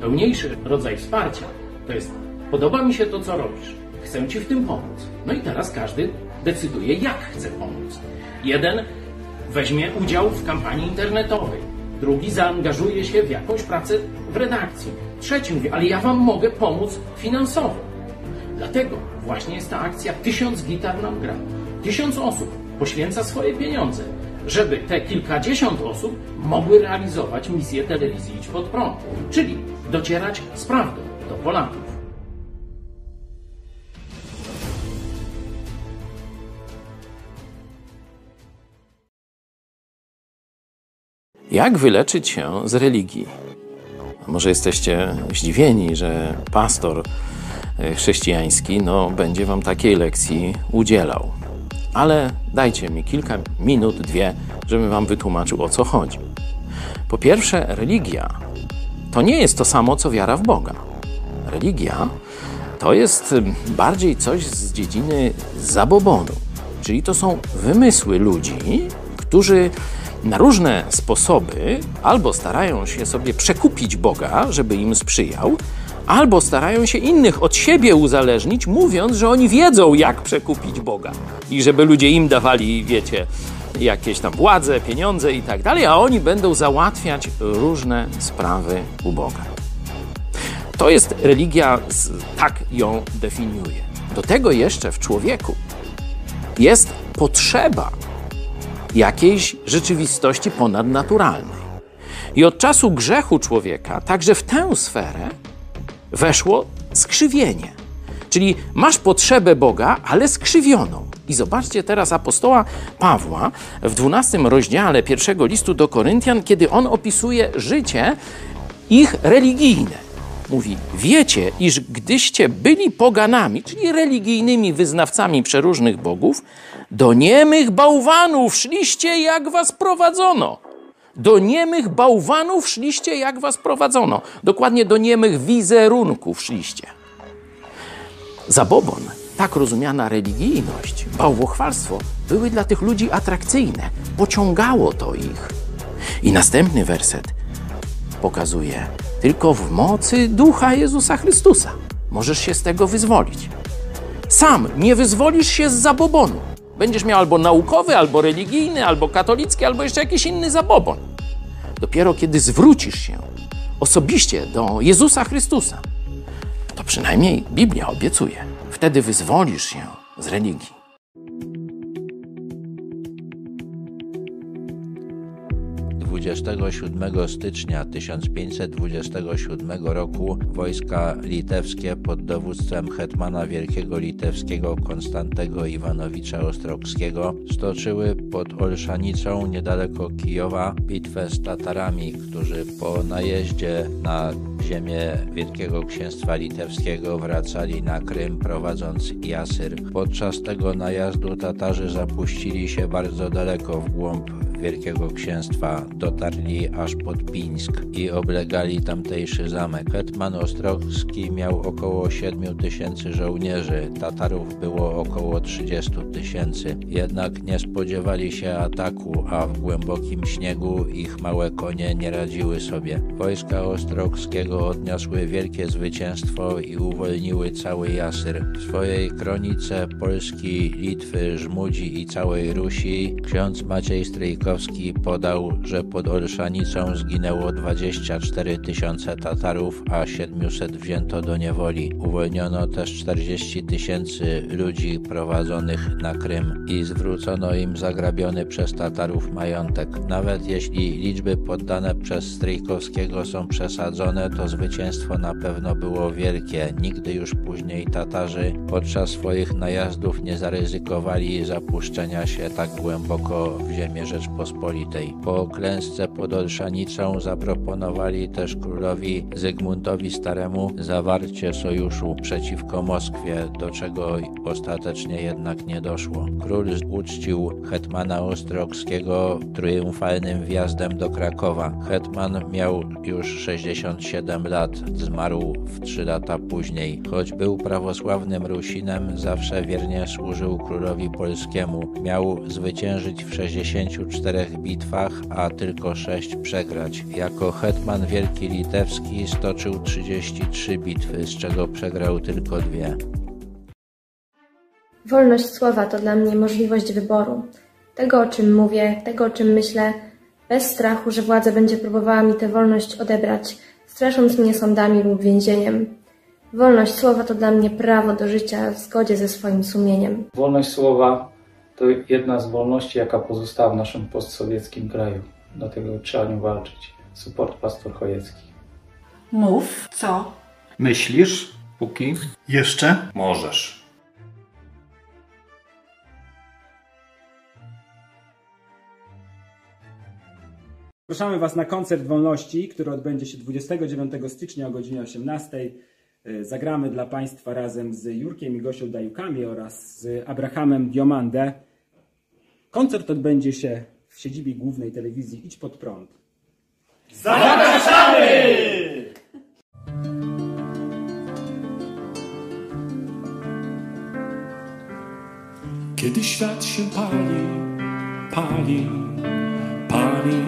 [0.01, 1.46] pełniejszy rodzaj wsparcia
[1.86, 2.12] to jest
[2.51, 3.80] podoba mi się to, co robisz.
[4.05, 5.07] Chcę Ci w tym pomóc.
[5.26, 6.09] No i teraz każdy
[6.44, 8.01] decyduje, jak chce pomóc.
[8.44, 8.84] Jeden
[9.51, 11.61] weźmie udział w kampanii internetowej,
[12.01, 13.94] drugi zaangażuje się w jakąś pracę
[14.30, 17.76] w redakcji, trzeci mówi, ale ja Wam mogę pomóc finansowo.
[18.57, 21.34] Dlatego właśnie jest ta akcja Tysiąc gitar nam gra.
[21.82, 24.03] Tysiąc osób poświęca swoje pieniądze,
[24.46, 28.96] żeby te kilkadziesiąt osób mogły realizować misję telewizji Idź Pod Prąd,
[29.30, 29.59] czyli
[29.90, 31.89] docierać z prawdą do Polaków.
[41.51, 43.26] Jak wyleczyć się z religii?
[44.26, 47.03] Może jesteście zdziwieni, że pastor
[47.78, 51.30] e, chrześcijański no, będzie wam takiej lekcji udzielał.
[51.94, 54.34] Ale dajcie mi kilka minut, dwie,
[54.66, 56.18] żebym wam wytłumaczył o co chodzi.
[57.09, 58.28] Po pierwsze, religia
[59.12, 60.74] to nie jest to samo co wiara w Boga.
[61.46, 62.09] Religia
[62.78, 63.34] to jest
[63.66, 66.32] bardziej coś z dziedziny zabobonu,
[66.82, 68.59] czyli to są wymysły ludzi,
[69.16, 69.70] którzy
[70.25, 75.57] na różne sposoby albo starają się sobie przekupić Boga, żeby im sprzyjał,
[76.07, 81.12] albo starają się innych od siebie uzależnić, mówiąc, że oni wiedzą, jak przekupić Boga
[81.51, 83.27] i żeby ludzie im dawali, wiecie,
[83.81, 89.45] jakieś tam władze, pieniądze i tak dalej, a oni będą załatwiać różne sprawy u Boga.
[90.79, 91.79] To jest religia,
[92.37, 93.85] tak ją definiuje.
[94.14, 95.55] Do tego jeszcze w człowieku
[96.59, 97.91] jest potrzeba
[98.97, 101.61] jakiejś rzeczywistości ponadnaturalnej.
[102.36, 105.28] I od czasu grzechu człowieka, także w tę sferę,
[106.12, 107.72] weszło skrzywienie.
[108.30, 111.07] Czyli masz potrzebę Boga, ale skrzywioną.
[111.28, 112.64] I zobaczcie teraz apostoła
[112.99, 113.51] Pawła
[113.82, 118.16] w 12 rozdziale pierwszego listu do Koryntian, kiedy on opisuje życie
[118.91, 120.11] ich religijne.
[120.51, 126.43] Mówi: Wiecie, iż gdyście byli poganami, czyli religijnymi wyznawcami przeróżnych bogów,
[126.91, 130.59] do niemych bałwanów szliście, jak was prowadzono.
[131.16, 134.22] Do niemych bałwanów szliście, jak was prowadzono.
[134.45, 136.86] Dokładnie do niemych wizerunków szliście.
[138.49, 139.01] Zabobon,
[139.36, 143.91] tak rozumiana religijność, bałwochwalstwo były dla tych ludzi atrakcyjne.
[144.16, 145.49] Pociągało to ich.
[146.22, 147.24] I następny werset
[148.22, 148.86] pokazuje,
[149.20, 151.70] tylko w mocy ducha Jezusa Chrystusa
[152.11, 153.49] możesz się z tego wyzwolić.
[154.28, 156.41] Sam nie wyzwolisz się z zabobonu.
[156.81, 160.99] Będziesz miał albo naukowy, albo religijny, albo katolicki, albo jeszcze jakiś inny zabobon.
[161.81, 163.18] Dopiero kiedy zwrócisz się
[163.81, 165.81] osobiście do Jezusa Chrystusa,
[166.74, 169.87] to przynajmniej Biblia obiecuje, wtedy wyzwolisz się
[170.18, 170.80] z religii.
[176.21, 188.16] 27 stycznia 1527 roku wojska litewskie pod dowództwem hetmana wielkiego litewskiego Konstantego Iwanowicza Ostrogskiego stoczyły
[188.16, 197.18] pod Olszanicą niedaleko Kijowa bitwę z Tatarami, którzy po najeździe na ziemię Wielkiego Księstwa Litewskiego
[197.18, 199.93] wracali na Krym prowadząc Jasyr.
[199.93, 207.33] Podczas tego najazdu Tatarzy zapuścili się bardzo daleko w głąb Wielkiego Księstwa dotarli aż pod
[207.33, 209.93] Pińsk i oblegali tamtejszy zamek.
[209.93, 216.77] Hetman Ostrogski miał około 7 tysięcy żołnierzy, Tatarów było około 30 tysięcy.
[216.87, 223.01] Jednak nie spodziewali się ataku, a w głębokim śniegu ich małe konie nie radziły sobie.
[223.17, 228.47] Wojska Ostrogskiego odniosły wielkie zwycięstwo i uwolniły cały Jasyr.
[228.59, 235.84] W swojej kronice Polski, Litwy, Żmudzi i całej Rusi ksiądz Maciej Stryjkowski Kwiatkowski podał, że
[235.84, 241.92] pod Olszanicą zginęło 24 tysiące Tatarów, a 700 wzięto do niewoli.
[241.98, 249.88] Uwolniono też 40 tysięcy ludzi prowadzonych na Krym i zwrócono im zagrabiony przez Tatarów majątek.
[250.09, 256.74] Nawet jeśli liczby poddane przez Stryjkowskiego są przesadzone, to zwycięstwo na pewno było wielkie.
[256.80, 264.07] Nigdy już później Tatarzy podczas swoich najazdów nie zaryzykowali zapuszczenia się tak głęboko w ziemię
[264.07, 265.14] Rzeczpospolitej Rzeczpospolitej.
[265.24, 274.18] Po klęsce pod Olszanicą zaproponowali też królowi Zygmuntowi Staremu zawarcie sojuszu przeciwko Moskwie, do czego
[274.45, 276.26] ostatecznie jednak nie doszło.
[276.43, 281.72] Król uczcił hetmana Ostrogskiego triumfalnym wjazdem do Krakowa.
[281.88, 287.03] Hetman miał już 67 lat, zmarł w 3 lata później.
[287.11, 291.93] Choć był prawosławnym Rusinem, zawsze wiernie służył królowi polskiemu.
[292.03, 297.05] Miał zwyciężyć w 64 czterech bitwach, a tylko sześć przegrać.
[297.16, 302.97] Jako hetman Wielki Litewski stoczył 33 bitwy, z czego przegrał tylko dwie.
[305.07, 307.43] Wolność słowa to dla mnie możliwość wyboru.
[307.95, 309.93] Tego, o czym mówię, tego, o czym myślę,
[310.49, 313.57] bez strachu, że władza będzie próbowała mi tę wolność odebrać,
[313.87, 315.87] strasząc mnie sądami lub więzieniem.
[316.53, 320.24] Wolność słowa to dla mnie prawo do życia w zgodzie ze swoim sumieniem.
[320.35, 321.30] Wolność słowa
[321.81, 325.22] to jedna z wolności, jaka pozostała w naszym postsowieckim kraju.
[325.57, 326.95] Dlatego trzeba nią walczyć.
[327.14, 328.43] Support Pastor Chojecki.
[329.33, 330.33] Mów, co?
[330.78, 332.14] Myślisz, póki
[332.49, 333.85] jeszcze możesz.
[341.09, 345.70] Zapraszamy Was na koncert wolności, który odbędzie się 29 stycznia o godzinie 18.
[346.24, 351.70] E, zagramy dla Państwa razem z Jurkiem i Gosią Dajukami oraz z Abrahamem Diomandę.
[352.71, 356.11] Koncert odbędzie się w siedzibie głównej telewizji Idź Pod Prąd.
[357.12, 358.31] Zapraszamy!
[365.97, 367.47] Kiedy świat się pali,
[368.31, 368.89] pali,
[369.89, 370.45] pali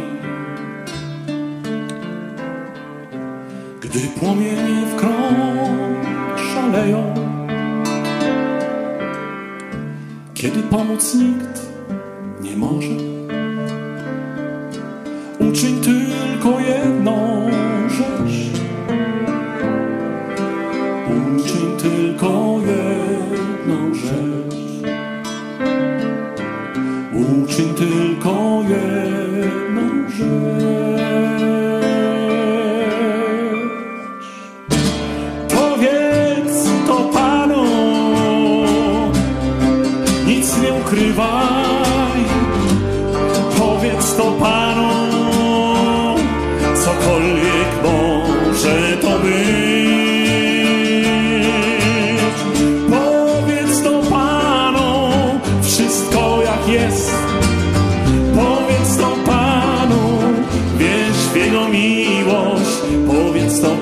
[3.80, 6.06] Gdy płomienie w krąg
[6.54, 7.14] szaleją
[10.34, 11.51] Kiedy pomóc nikt
[12.70, 13.11] nie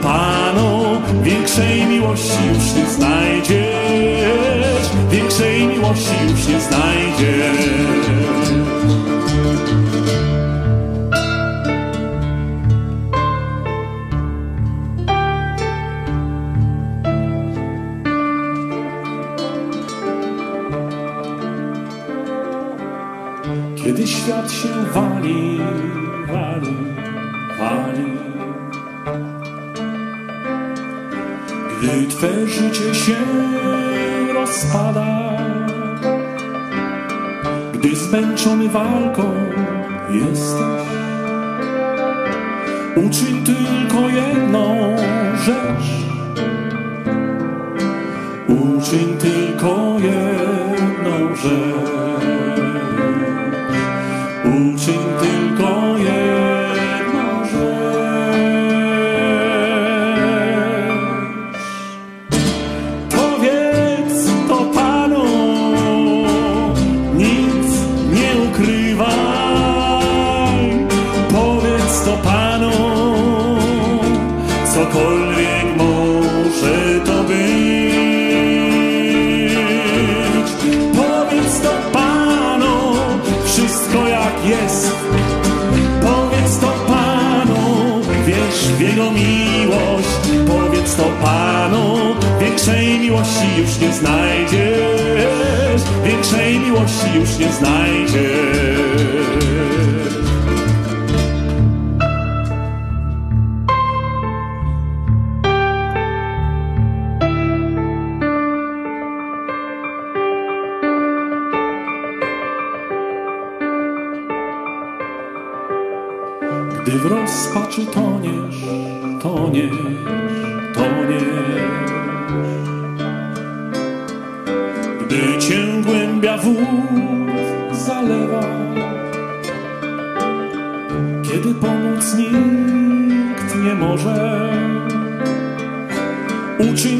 [0.03, 3.61] Panu, większej miłości już nie znajdziesz.
[5.11, 7.71] Większej miłości już nie znajdziesz.
[23.85, 25.61] Kiedy świat się wali,
[26.29, 26.77] wali,
[27.59, 28.20] wali
[32.21, 33.17] Twe życie się
[34.35, 35.33] rozpada,
[37.73, 39.35] gdy zmęczony walką
[40.11, 40.87] jesteś.
[42.97, 44.97] Uczyń tylko jedną
[45.45, 45.91] rzecz.
[48.49, 51.80] Uczyń tylko jedną rzecz.
[93.11, 98.71] miłości już nie znajdziesz, większej miłości już nie znajdziesz.
[116.83, 118.10] Gdy w rozpaczy to
[136.61, 137.00] último